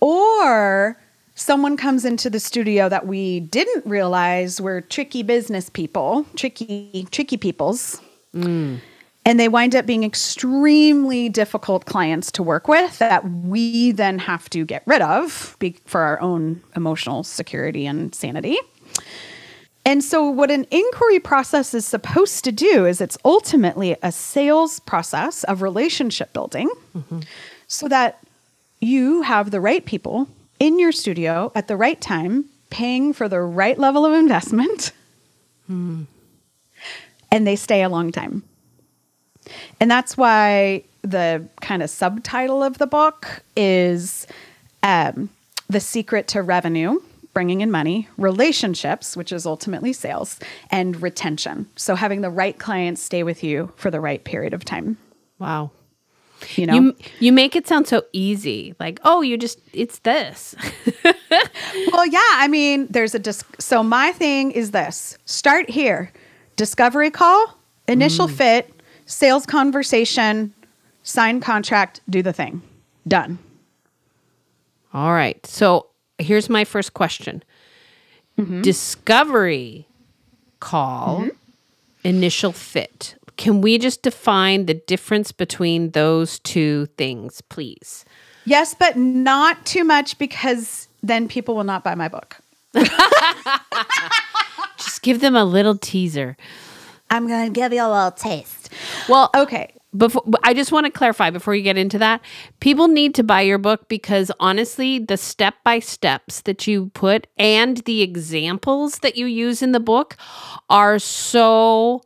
Or 0.00 0.98
someone 1.34 1.76
comes 1.76 2.04
into 2.04 2.30
the 2.30 2.40
studio 2.40 2.88
that 2.88 3.06
we 3.06 3.40
didn't 3.40 3.86
realize 3.86 4.60
were 4.60 4.80
tricky 4.80 5.22
business 5.22 5.70
people, 5.70 6.26
tricky, 6.36 7.06
tricky 7.10 7.36
peoples. 7.36 8.00
Mm. 8.34 8.80
And 9.26 9.38
they 9.38 9.48
wind 9.48 9.76
up 9.76 9.84
being 9.84 10.02
extremely 10.02 11.28
difficult 11.28 11.84
clients 11.84 12.32
to 12.32 12.42
work 12.42 12.68
with 12.68 12.98
that 12.98 13.28
we 13.30 13.92
then 13.92 14.18
have 14.18 14.48
to 14.50 14.64
get 14.64 14.82
rid 14.86 15.02
of 15.02 15.56
be- 15.58 15.76
for 15.84 16.00
our 16.00 16.20
own 16.20 16.62
emotional 16.74 17.22
security 17.22 17.86
and 17.86 18.14
sanity. 18.14 18.56
And 19.84 20.04
so, 20.04 20.28
what 20.28 20.50
an 20.50 20.66
inquiry 20.70 21.20
process 21.20 21.72
is 21.74 21.86
supposed 21.86 22.44
to 22.44 22.52
do 22.52 22.86
is 22.86 23.00
it's 23.00 23.16
ultimately 23.24 23.96
a 24.02 24.12
sales 24.12 24.78
process 24.80 25.42
of 25.44 25.62
relationship 25.62 26.32
building 26.32 26.70
mm-hmm. 26.94 27.20
so 27.66 27.88
that 27.88 28.20
you 28.80 29.22
have 29.22 29.50
the 29.50 29.60
right 29.60 29.84
people 29.84 30.28
in 30.58 30.78
your 30.78 30.92
studio 30.92 31.50
at 31.54 31.68
the 31.68 31.76
right 31.76 32.00
time, 32.00 32.44
paying 32.68 33.12
for 33.12 33.28
the 33.28 33.40
right 33.40 33.78
level 33.78 34.04
of 34.04 34.12
investment, 34.12 34.92
hmm. 35.66 36.02
and 37.32 37.46
they 37.46 37.56
stay 37.56 37.82
a 37.82 37.88
long 37.88 38.12
time. 38.12 38.42
And 39.80 39.90
that's 39.90 40.16
why 40.16 40.84
the 41.02 41.46
kind 41.60 41.82
of 41.82 41.90
subtitle 41.90 42.62
of 42.62 42.78
the 42.78 42.86
book 42.86 43.42
is 43.56 44.26
um, 44.82 45.30
The 45.68 45.80
Secret 45.80 46.28
to 46.28 46.42
Revenue, 46.42 47.00
bringing 47.32 47.60
in 47.60 47.70
money, 47.70 48.08
relationships, 48.16 49.16
which 49.16 49.32
is 49.32 49.46
ultimately 49.46 49.92
sales, 49.92 50.38
and 50.70 51.00
retention. 51.00 51.68
So 51.76 51.94
having 51.94 52.20
the 52.20 52.30
right 52.30 52.58
clients 52.58 53.02
stay 53.02 53.22
with 53.22 53.42
you 53.42 53.72
for 53.76 53.90
the 53.90 54.00
right 54.00 54.22
period 54.22 54.52
of 54.52 54.64
time. 54.64 54.98
Wow. 55.38 55.70
You 56.56 56.66
know? 56.66 56.74
You 56.74 56.96
you 57.18 57.32
make 57.32 57.54
it 57.54 57.66
sound 57.66 57.86
so 57.86 58.02
easy. 58.12 58.74
Like, 58.80 58.98
oh, 59.04 59.20
you 59.20 59.36
just 59.36 59.60
it's 59.74 59.98
this. 60.00 60.54
well, 61.92 62.06
yeah. 62.06 62.20
I 62.32 62.48
mean, 62.48 62.86
there's 62.88 63.14
a 63.14 63.18
dis- 63.18 63.44
so 63.58 63.82
my 63.82 64.12
thing 64.12 64.50
is 64.50 64.70
this: 64.70 65.18
start 65.26 65.68
here, 65.68 66.10
discovery 66.56 67.10
call, 67.10 67.58
initial 67.88 68.26
fit, 68.26 68.72
sales 69.10 69.44
conversation, 69.44 70.54
sign 71.02 71.40
contract, 71.40 72.00
do 72.08 72.22
the 72.22 72.32
thing, 72.32 72.62
done. 73.06 73.38
All 74.94 75.12
right. 75.12 75.44
So 75.46 75.86
here's 76.18 76.48
my 76.48 76.64
first 76.64 76.94
question. 76.94 77.42
Mm-hmm. 78.38 78.62
Discovery 78.62 79.86
call, 80.60 81.20
mm-hmm. 81.20 81.28
initial 82.04 82.52
fit. 82.52 83.16
Can 83.36 83.60
we 83.60 83.78
just 83.78 84.02
define 84.02 84.66
the 84.66 84.74
difference 84.74 85.32
between 85.32 85.90
those 85.90 86.38
two 86.40 86.86
things, 86.98 87.40
please? 87.40 88.04
Yes, 88.44 88.74
but 88.74 88.96
not 88.96 89.64
too 89.66 89.84
much 89.84 90.18
because 90.18 90.88
then 91.02 91.28
people 91.28 91.54
will 91.56 91.64
not 91.64 91.84
buy 91.84 91.94
my 91.94 92.08
book. 92.08 92.36
Just 94.78 95.02
give 95.02 95.20
them 95.20 95.36
a 95.36 95.44
little 95.44 95.76
teaser. 95.76 96.36
I'm 97.10 97.26
going 97.26 97.46
to 97.46 97.52
give 97.52 97.72
you 97.72 97.82
a 97.82 97.90
little 97.90 98.10
taste. 98.12 98.70
Well, 99.08 99.30
Okay. 99.36 99.74
before 99.96 100.22
I 100.44 100.54
just 100.54 100.70
want 100.70 100.86
to 100.86 100.92
clarify 100.92 101.30
before 101.30 101.54
you 101.54 101.62
get 101.62 101.76
into 101.76 101.98
that, 101.98 102.20
people 102.60 102.86
need 102.88 103.14
to 103.16 103.24
buy 103.24 103.40
your 103.40 103.58
book 103.58 103.88
because 103.88 104.30
honestly, 104.38 105.00
the 105.00 105.16
step 105.16 105.54
by 105.64 105.80
steps 105.80 106.42
that 106.42 106.66
you 106.66 106.90
put 106.94 107.26
and 107.36 107.78
the 107.78 108.02
examples 108.02 109.00
that 109.00 109.16
you 109.16 109.26
use 109.26 109.62
in 109.62 109.72
the 109.72 109.80
book 109.80 110.16
are 110.68 110.98
so 110.98 112.02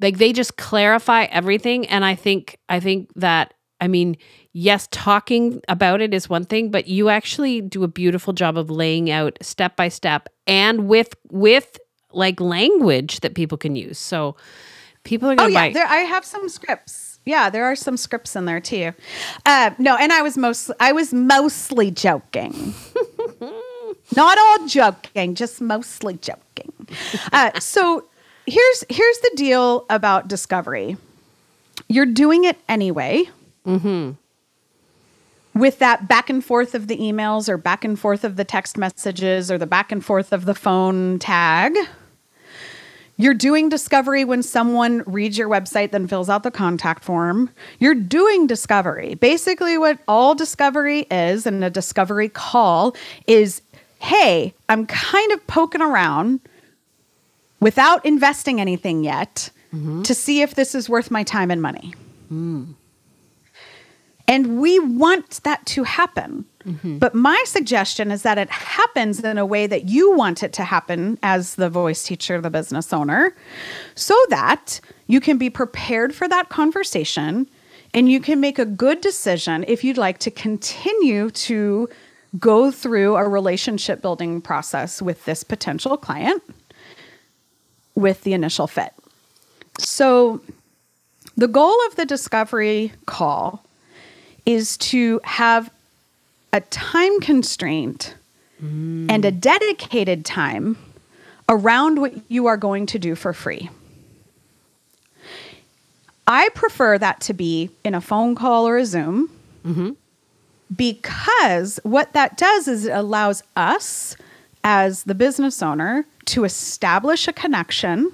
like 0.00 0.18
they 0.18 0.32
just 0.32 0.56
clarify 0.56 1.24
everything 1.24 1.86
and 1.88 2.04
I 2.04 2.14
think 2.14 2.56
I 2.68 2.80
think 2.80 3.10
that 3.16 3.52
I 3.80 3.86
mean, 3.86 4.16
yes, 4.52 4.88
talking 4.90 5.60
about 5.68 6.00
it 6.00 6.12
is 6.12 6.28
one 6.28 6.44
thing, 6.44 6.70
but 6.70 6.88
you 6.88 7.10
actually 7.10 7.60
do 7.60 7.84
a 7.84 7.88
beautiful 7.88 8.32
job 8.32 8.58
of 8.58 8.70
laying 8.70 9.08
out 9.10 9.38
step 9.40 9.76
by 9.76 9.88
step 9.88 10.28
and 10.46 10.88
with 10.88 11.14
with 11.30 11.78
like 12.12 12.40
language 12.40 13.20
that 13.20 13.34
people 13.34 13.58
can 13.58 13.76
use. 13.76 13.98
So 13.98 14.36
people 15.04 15.28
are 15.28 15.32
Oh 15.32 15.36
going 15.36 15.48
to 15.50 15.52
yeah, 15.54 15.68
buy 15.68 15.72
there, 15.72 15.86
I 15.86 15.98
have 15.98 16.24
some 16.24 16.48
scripts. 16.48 17.18
Yeah, 17.24 17.50
there 17.50 17.64
are 17.64 17.76
some 17.76 17.96
scripts 17.98 18.34
in 18.36 18.46
there 18.46 18.60
too. 18.60 18.92
Uh, 19.44 19.70
no, 19.78 19.96
and 19.96 20.12
I 20.12 20.22
was 20.22 20.38
mostly 20.38 20.74
I 20.80 20.92
was 20.92 21.12
mostly 21.12 21.90
joking. 21.90 22.74
Not 24.16 24.38
all 24.38 24.66
joking, 24.66 25.34
just 25.34 25.60
mostly 25.60 26.14
joking. 26.14 26.72
Uh, 27.32 27.58
so 27.60 28.06
here's 28.46 28.84
here's 28.88 29.18
the 29.18 29.30
deal 29.36 29.84
about 29.90 30.28
discovery. 30.28 30.96
You're 31.88 32.06
doing 32.06 32.44
it 32.44 32.56
anyway. 32.68 33.28
Mm-hmm 33.66 34.12
With 35.54 35.78
that 35.80 36.08
back 36.08 36.30
and 36.30 36.42
forth 36.44 36.74
of 36.74 36.86
the 36.86 36.96
emails 36.96 37.48
or 37.48 37.58
back 37.58 37.84
and 37.84 37.98
forth 37.98 38.24
of 38.24 38.36
the 38.36 38.44
text 38.44 38.78
messages 38.78 39.50
or 39.50 39.58
the 39.58 39.66
back 39.66 39.92
and 39.92 40.02
forth 40.04 40.32
of 40.32 40.44
the 40.46 40.54
phone 40.54 41.18
tag. 41.18 41.74
You're 43.18 43.34
doing 43.34 43.68
discovery 43.68 44.24
when 44.24 44.42
someone 44.42 45.02
reads 45.04 45.36
your 45.36 45.48
website, 45.48 45.90
then 45.90 46.06
fills 46.06 46.30
out 46.30 46.44
the 46.44 46.52
contact 46.52 47.04
form. 47.04 47.50
You're 47.80 47.94
doing 47.94 48.46
discovery. 48.46 49.16
Basically, 49.16 49.76
what 49.76 49.98
all 50.06 50.34
discovery 50.36 51.00
is 51.10 51.44
and 51.44 51.62
a 51.62 51.68
discovery 51.68 52.28
call 52.28 52.96
is 53.26 53.60
hey, 54.00 54.54
I'm 54.68 54.86
kind 54.86 55.32
of 55.32 55.44
poking 55.48 55.82
around 55.82 56.40
without 57.58 58.04
investing 58.06 58.60
anything 58.60 59.02
yet 59.02 59.50
mm-hmm. 59.74 60.02
to 60.02 60.14
see 60.14 60.40
if 60.42 60.54
this 60.54 60.72
is 60.74 60.88
worth 60.88 61.10
my 61.10 61.24
time 61.24 61.50
and 61.50 61.60
money. 61.60 61.94
Hmm. 62.28 62.72
And 64.28 64.60
we 64.60 64.78
want 64.78 65.42
that 65.44 65.64
to 65.66 65.84
happen. 65.84 66.44
Mm-hmm. 66.68 66.98
But 66.98 67.14
my 67.14 67.42
suggestion 67.46 68.10
is 68.10 68.22
that 68.22 68.36
it 68.36 68.50
happens 68.50 69.24
in 69.24 69.38
a 69.38 69.46
way 69.46 69.66
that 69.66 69.88
you 69.88 70.14
want 70.14 70.42
it 70.42 70.52
to 70.54 70.64
happen 70.64 71.18
as 71.22 71.54
the 71.54 71.70
voice 71.70 72.02
teacher, 72.02 72.40
the 72.40 72.50
business 72.50 72.92
owner, 72.92 73.34
so 73.94 74.14
that 74.28 74.80
you 75.06 75.20
can 75.20 75.38
be 75.38 75.48
prepared 75.48 76.14
for 76.14 76.28
that 76.28 76.50
conversation 76.50 77.48
and 77.94 78.10
you 78.10 78.20
can 78.20 78.38
make 78.38 78.58
a 78.58 78.66
good 78.66 79.00
decision 79.00 79.64
if 79.66 79.82
you'd 79.82 79.96
like 79.96 80.18
to 80.18 80.30
continue 80.30 81.30
to 81.30 81.88
go 82.38 82.70
through 82.70 83.16
a 83.16 83.26
relationship 83.26 84.02
building 84.02 84.42
process 84.42 85.00
with 85.00 85.24
this 85.24 85.42
potential 85.42 85.96
client 85.96 86.42
with 87.94 88.22
the 88.22 88.34
initial 88.34 88.66
fit. 88.66 88.92
So, 89.78 90.42
the 91.36 91.48
goal 91.48 91.76
of 91.86 91.96
the 91.96 92.04
discovery 92.04 92.92
call 93.06 93.64
is 94.44 94.76
to 94.78 95.20
have 95.24 95.70
a 96.52 96.60
time 96.60 97.20
constraint 97.20 98.14
and 98.60 99.24
a 99.24 99.30
dedicated 99.30 100.24
time 100.24 100.76
around 101.48 102.00
what 102.00 102.12
you 102.28 102.46
are 102.46 102.56
going 102.56 102.86
to 102.86 102.98
do 102.98 103.14
for 103.14 103.32
free. 103.32 103.70
I 106.26 106.48
prefer 106.50 106.98
that 106.98 107.20
to 107.22 107.32
be 107.32 107.70
in 107.84 107.94
a 107.94 108.00
phone 108.00 108.34
call 108.34 108.68
or 108.68 108.76
a 108.76 108.84
Zoom 108.84 109.30
mm-hmm. 109.64 109.90
because 110.74 111.80
what 111.84 112.12
that 112.12 112.36
does 112.36 112.68
is 112.68 112.84
it 112.84 112.92
allows 112.92 113.42
us 113.56 114.16
as 114.62 115.04
the 115.04 115.14
business 115.14 115.62
owner 115.62 116.04
to 116.26 116.44
establish 116.44 117.28
a 117.28 117.32
connection 117.32 118.12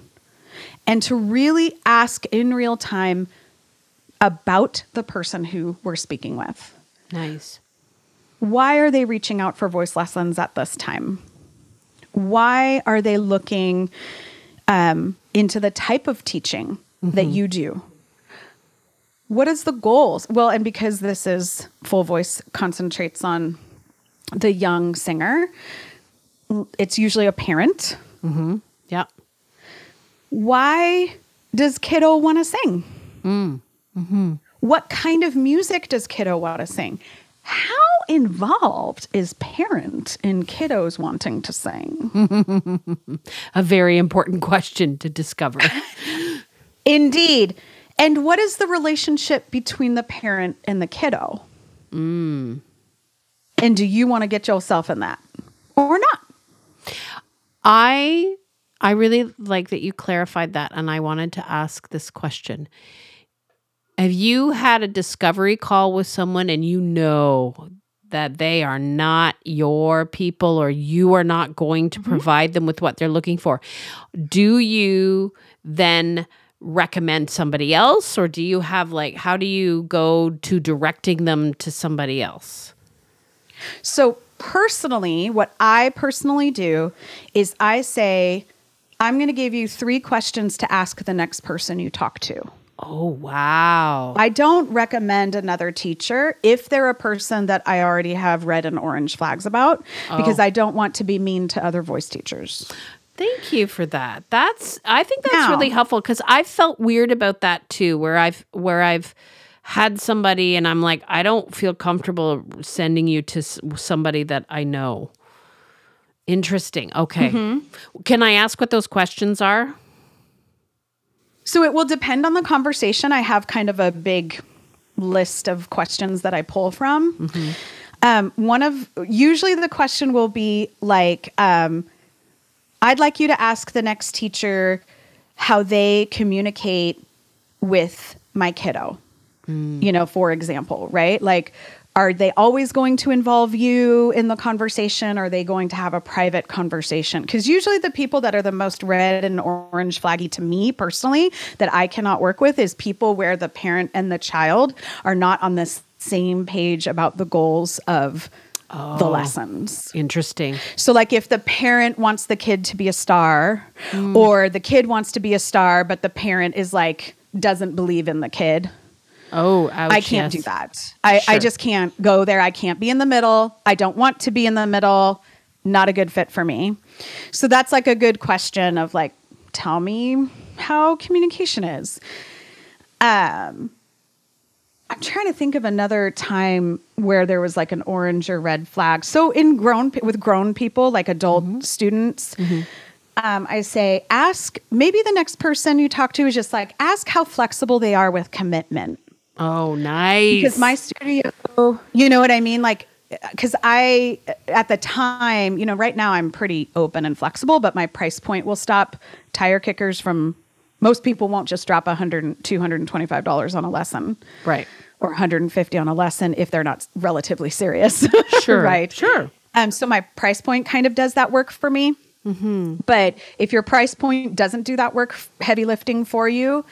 and 0.87 1.03
to 1.03 1.17
really 1.17 1.75
ask 1.85 2.27
in 2.27 2.55
real 2.55 2.77
time 2.77 3.27
about 4.21 4.85
the 4.93 5.03
person 5.03 5.45
who 5.45 5.77
we're 5.83 5.97
speaking 5.97 6.37
with. 6.37 6.73
Nice. 7.11 7.59
Why 8.45 8.77
are 8.77 8.91
they 8.91 9.07
reaching 9.07 9.41
out 9.41 9.57
for 9.57 9.71
voice 9.71 9.97
lessons 9.97 10.39
at 10.39 10.55
this 10.55 10.77
time? 10.77 11.19
Why 12.13 12.83
are 12.85 13.01
they 13.01 13.17
looking 13.17 13.89
um, 14.69 15.17
into 15.33 15.59
the 15.61 15.71
type 15.71 16.07
of 16.07 16.23
teaching 16.25 16.77
that 17.03 17.23
mm-hmm. 17.25 17.31
you 17.31 17.49
do? 17.49 17.83
What 19.29 19.49
is 19.49 19.65
the 19.65 19.73
goals? 19.73 20.27
Well, 20.29 20.51
and 20.51 20.63
because 20.63 21.01
this 21.01 21.27
is 21.27 21.69
full 21.85 22.05
voice 22.05 22.43
concentrates 22.53 23.25
on 23.25 23.59
the 24.33 24.53
young 24.53 24.95
singer, 24.95 25.47
it's 26.79 26.99
usually 26.99 27.25
a 27.25 27.33
parent. 27.33 27.97
Mm-hmm. 28.23 28.59
Yeah. 28.91 29.05
Why 30.29 31.17
does 31.55 31.79
kiddo 31.79 32.19
want 32.19 32.37
to 32.37 32.45
sing? 32.45 32.85
Mm. 33.23 33.61
Mm-hmm. 33.97 34.35
What 34.61 34.91
kind 34.91 35.25
of 35.25 35.35
music 35.35 35.89
does 35.89 36.07
kiddo 36.07 36.37
want 36.37 36.61
to 36.61 36.67
sing? 36.67 37.01
How 37.45 37.75
involved 38.09 39.07
is 39.13 39.35
parent 39.35 40.17
in 40.25 40.45
kiddos 40.45 40.99
wanting 40.99 41.43
to 41.43 41.53
sing? 41.53 42.11
A 43.55 43.63
very 43.63 43.99
important 43.99 44.41
question 44.41 44.97
to 44.99 45.11
discover. 45.11 45.61
Indeed. 46.87 47.55
And 47.99 48.25
what 48.25 48.39
is 48.39 48.57
the 48.57 48.67
relationship 48.67 49.51
between 49.51 49.95
the 49.95 50.03
parent 50.03 50.57
and 50.65 50.81
the 50.81 50.87
kiddo? 50.87 51.43
Hmm. 51.93 52.57
And 53.59 53.77
do 53.77 53.85
you 53.85 54.07
want 54.07 54.23
to 54.23 54.27
get 54.27 54.49
yourself 54.49 54.89
in 54.89 55.01
that 55.01 55.21
or 55.77 55.99
not? 55.99 56.21
I 57.63 58.37
I 58.81 58.91
really 58.93 59.33
like 59.39 59.69
that 59.69 59.83
you 59.83 59.93
clarified 59.93 60.55
that 60.55 60.73
and 60.75 60.91
I 60.91 61.01
wanted 61.01 61.33
to 61.35 61.51
ask 61.51 61.91
this 61.91 62.11
question. 62.11 62.69
Have 63.99 64.13
you 64.13 64.51
had 64.51 64.83
a 64.83 64.89
discovery 64.89 65.57
call 65.57 65.93
with 65.93 66.07
someone 66.07 66.51
and 66.51 66.65
you 66.65 66.81
know 66.81 67.69
that 68.09 68.39
they 68.39 68.63
are 68.63 68.79
not 68.79 69.37
your 69.45 70.07
people 70.07 70.59
or 70.59 70.71
you 70.71 71.15
are 71.15 71.25
not 71.25 71.57
going 71.57 71.91
to 71.91 72.01
mm-hmm. 72.01 72.11
provide 72.11 72.53
them 72.53 72.67
with 72.67 72.83
what 72.83 72.97
they're 72.97 73.09
looking 73.09 73.39
for? 73.39 73.61
Do 74.29 74.59
you 74.59 75.33
then 75.65 76.27
recommend 76.61 77.29
somebody 77.29 77.75
else 77.75 78.17
or 78.17 78.27
do 78.27 78.43
you 78.43 78.61
have 78.61 78.91
like 78.91 79.15
how 79.15 79.37
do 79.37 79.45
you 79.45 79.83
go 79.85 80.31
to 80.31 80.59
directing 80.59 81.25
them 81.25 81.55
to 81.55 81.71
somebody 81.71 82.23
else? 82.23 82.75
So, 83.83 84.19
personally, 84.39 85.31
what 85.31 85.55
I 85.61 85.91
personally 85.91 86.51
do 86.51 86.93
is 87.33 87.55
I 87.61 87.83
say, 87.83 88.47
I'm 89.01 89.17
going 89.17 89.29
to 89.29 89.35
give 89.35 89.55
you 89.55 89.69
three 89.69 90.01
questions 90.01 90.57
to 90.59 90.73
ask 90.73 91.05
the 91.05 91.15
next 91.15 91.41
person 91.41 91.79
you 91.79 91.91
talk 91.91 92.19
to. 92.21 92.43
Oh, 92.79 93.07
wow. 93.07 94.15
I 94.17 94.29
don't 94.29 94.69
recommend 94.71 95.35
another 95.35 95.71
teacher 95.71 96.37
if 96.43 96.69
they're 96.69 96.89
a 96.89 96.95
person 96.95 97.47
that 97.47 97.63
I 97.67 97.83
already 97.83 98.15
have 98.15 98.47
red 98.47 98.67
and 98.67 98.79
orange 98.79 99.17
flags 99.17 99.47
about 99.47 99.85
because 100.11 100.41
oh. 100.41 100.43
I 100.43 100.51
don't 100.51 100.75
want 100.75 100.95
to 100.97 101.05
be 101.05 101.19
mean 101.19 101.47
to 101.49 101.65
other 101.65 101.83
voice 101.83 102.09
teachers. 102.09 102.71
Thank 103.17 103.53
you 103.53 103.69
for 103.69 103.87
that. 103.87 104.25
That's 104.31 104.81
I 104.85 105.05
think 105.05 105.23
that's 105.23 105.35
Now- 105.35 105.51
really 105.51 105.69
helpful 105.69 106.03
cuz 106.03 106.21
I 106.27 106.43
felt 106.43 106.81
weird 106.81 107.13
about 107.13 107.43
that 107.43 107.69
too 107.69 107.97
where 107.97 108.19
I've 108.19 108.45
where 108.51 108.83
I've 108.83 109.15
had 109.63 110.01
somebody 110.01 110.57
and 110.57 110.67
I'm 110.67 110.83
like 110.83 111.03
I 111.07 111.23
don't 111.23 111.55
feel 111.55 111.75
comfortable 111.75 112.45
sending 112.61 113.07
you 113.07 113.23
to 113.23 113.43
somebody 113.77 114.25
that 114.25 114.47
I 114.49 114.65
know. 114.65 115.13
Interesting. 116.27 116.91
Okay. 116.97 117.31
Mm-hmm. 117.31 118.03
Can 118.03 118.23
I 118.23 118.33
ask 118.33 118.61
what 118.61 118.71
those 118.71 118.89
questions 118.89 119.41
are? 119.41 119.75
So 121.45 121.63
it 121.63 121.73
will 121.75 121.85
depend 121.85 122.25
on 122.27 122.35
the 122.35 122.43
conversation. 122.43 123.13
I 123.13 123.21
have 123.21 123.47
kind 123.47 123.69
of 123.71 123.79
a 123.81 123.91
big 123.93 124.41
list 124.97 125.49
of 125.49 125.71
questions 125.71 126.23
that 126.23 126.33
I 126.35 126.43
pull 126.43 126.71
from. 126.71 127.31
Um, 128.03 128.33
one 128.37 128.63
of 128.63 128.89
usually 129.09 129.55
the 129.55 129.69
question 129.69 130.13
will 130.13 130.29
be 130.29 130.71
like, 130.81 131.33
um, 131.39 131.85
I'd 132.83 132.99
like 132.99 133.19
you 133.21 133.29
to 133.29 133.41
ask 133.41 133.73
the 133.73 133.83
next 133.83 134.15
teacher 134.15 134.83
how 135.37 135.63
they 135.63 136.07
communicate 136.11 137.03
with 137.61 138.17
my 138.35 138.53
kiddo. 138.53 138.99
You 139.83 139.93
know, 139.93 140.07
for 140.07 140.33
example, 140.33 140.89
right? 140.91 141.21
Like, 141.21 141.53
are 141.97 142.13
they 142.13 142.33
always 142.33 142.73
going 142.73 142.97
to 142.99 143.11
involve 143.11 143.55
you 143.55 144.11
in 144.13 144.27
the 144.29 144.35
conversation? 144.35 145.17
Are 145.17 145.31
they 145.31 145.45
going 145.45 145.69
to 145.69 145.77
have 145.77 145.95
a 145.95 146.01
private 146.01 146.49
conversation? 146.49 147.23
Because 147.23 147.47
usually 147.47 147.79
the 147.79 147.91
people 147.91 148.21
that 148.23 148.35
are 148.35 148.43
the 148.43 148.53
most 148.53 148.83
red 148.83 149.25
and 149.25 149.41
orange 149.41 150.03
flaggy 150.03 150.31
to 150.33 150.43
me 150.43 150.73
personally 150.73 151.33
that 151.59 151.73
I 151.73 151.87
cannot 151.87 152.21
work 152.21 152.41
with 152.41 152.59
is 152.59 152.75
people 152.75 153.15
where 153.15 153.37
the 153.37 153.49
parent 153.49 153.93
and 153.95 154.11
the 154.11 154.19
child 154.19 154.75
are 155.05 155.15
not 155.15 155.41
on 155.41 155.55
the 155.55 155.81
same 155.99 156.47
page 156.47 156.89
about 156.89 157.17
the 157.17 157.25
goals 157.25 157.79
of 157.87 158.29
the 158.71 159.05
oh, 159.05 159.11
lessons. 159.11 159.93
Interesting. 159.95 160.57
So, 160.75 160.93
like, 160.93 161.13
if 161.13 161.29
the 161.29 161.39
parent 161.39 161.97
wants 161.97 162.27
the 162.27 162.35
kid 162.35 162.65
to 162.67 162.77
be 162.77 162.89
a 162.89 162.93
star, 162.93 163.65
mm. 163.91 164.17
or 164.17 164.49
the 164.49 164.59
kid 164.59 164.89
wants 164.89 165.13
to 165.13 165.21
be 165.21 165.33
a 165.33 165.39
star, 165.39 165.85
but 165.85 166.03
the 166.03 166.09
parent 166.09 166.57
is 166.57 166.73
like, 166.73 167.15
doesn't 167.39 167.77
believe 167.77 168.09
in 168.09 168.19
the 168.19 168.29
kid, 168.29 168.69
Oh, 169.35 169.69
ouch, 169.71 169.93
I 169.93 170.01
can't 170.01 170.33
yes. 170.33 170.43
do 170.43 170.43
that. 170.43 170.95
I, 171.03 171.21
I 171.27 171.39
just 171.39 171.59
can't 171.59 171.93
go 172.01 172.25
there. 172.25 172.41
I 172.41 172.51
can't 172.51 172.79
be 172.79 172.89
in 172.89 172.99
the 172.99 173.07
middle. 173.07 173.57
I 173.67 173.75
don't 173.75 173.97
want 173.97 174.21
to 174.21 174.31
be 174.31 174.47
in 174.47 174.55
the 174.55 174.67
middle. 174.67 175.23
Not 175.65 175.89
a 175.89 175.93
good 175.93 176.13
fit 176.13 176.31
for 176.31 176.45
me. 176.45 176.77
So, 177.33 177.49
that's 177.49 177.73
like 177.73 177.87
a 177.87 177.95
good 177.95 178.21
question 178.21 178.79
of 178.79 178.95
like, 178.95 179.13
tell 179.53 179.81
me 179.81 180.29
how 180.57 180.97
communication 180.97 181.65
is. 181.65 182.01
Um, 183.01 183.71
I'm 184.91 185.01
trying 185.01 185.27
to 185.27 185.33
think 185.33 185.55
of 185.55 185.65
another 185.65 186.11
time 186.11 186.79
where 186.97 187.27
there 187.27 187.41
was 187.41 187.57
like 187.57 187.73
an 187.73 187.83
orange 187.83 188.29
or 188.31 188.41
red 188.41 188.69
flag. 188.69 189.05
So 189.05 189.31
in 189.31 189.57
grown 189.57 189.91
with 190.03 190.21
grown 190.21 190.55
people, 190.55 190.91
like 190.91 191.09
adult 191.09 191.45
Mm-hmm. 191.45 191.61
students, 191.61 192.37
um, 193.17 193.47
I 193.51 193.63
say 193.63 194.05
ask. 194.11 194.59
Maybe 194.71 195.01
the 195.03 195.13
next 195.13 195.39
person 195.39 195.79
you 195.79 195.89
talk 195.89 196.13
to 196.15 196.27
is 196.27 196.35
just 196.35 196.53
like 196.53 196.75
ask 196.79 197.09
how 197.09 197.25
flexible 197.25 197.79
they 197.79 197.95
are 197.95 198.11
with 198.11 198.31
commitment. 198.31 199.01
Oh, 199.39 199.75
nice. 199.75 200.43
Because 200.43 200.59
my 200.59 200.75
studio, 200.75 201.33
you 201.93 202.09
know 202.09 202.21
what 202.21 202.31
I 202.31 202.41
mean, 202.41 202.63
like. 202.63 202.89
Because 203.31 203.55
I, 203.63 204.19
at 204.49 204.67
the 204.67 204.77
time, 204.77 205.57
you 205.57 205.65
know, 205.67 205.75
right 205.75 205.95
now 205.95 206.13
I'm 206.13 206.33
pretty 206.33 206.69
open 206.75 207.05
and 207.05 207.17
flexible, 207.17 207.61
but 207.61 207.75
my 207.75 207.87
price 207.87 208.19
point 208.19 208.45
will 208.45 208.57
stop 208.57 208.97
tire 209.33 209.61
kickers 209.61 210.01
from. 210.01 210.35
Most 210.81 211.03
people 211.03 211.29
won't 211.29 211.49
just 211.49 211.67
drop 211.67 211.87
100, 211.87 212.43
225 212.43 213.25
dollars 213.25 213.55
on 213.55 213.65
a 213.65 213.71
lesson 213.71 214.17
right. 214.45 214.67
or 215.01 215.11
150 215.11 215.79
on 215.79 215.89
a 215.89 215.95
lesson 215.95 216.35
if 216.37 216.51
they're 216.51 216.65
not 216.65 216.87
relatively 216.97 217.51
serious. 217.51 218.07
Sure. 218.43 218.61
right. 218.61 218.93
Sure. 218.93 219.31
Um, 219.55 219.71
so 219.71 219.87
my 219.87 220.01
price 220.01 220.41
point 220.41 220.67
kind 220.67 220.87
of 220.87 220.95
does 220.95 221.15
that 221.15 221.31
work 221.31 221.51
for 221.51 221.71
me. 221.71 221.95
Mm-hmm. 222.27 222.77
But 222.87 223.17
if 223.39 223.53
your 223.53 223.63
price 223.63 223.95
point 223.95 224.35
doesn't 224.35 224.63
do 224.63 224.77
that 224.77 224.95
work, 224.95 225.15
heavy 225.41 225.65
lifting 225.65 226.05
for 226.05 226.29
you, 226.29 226.65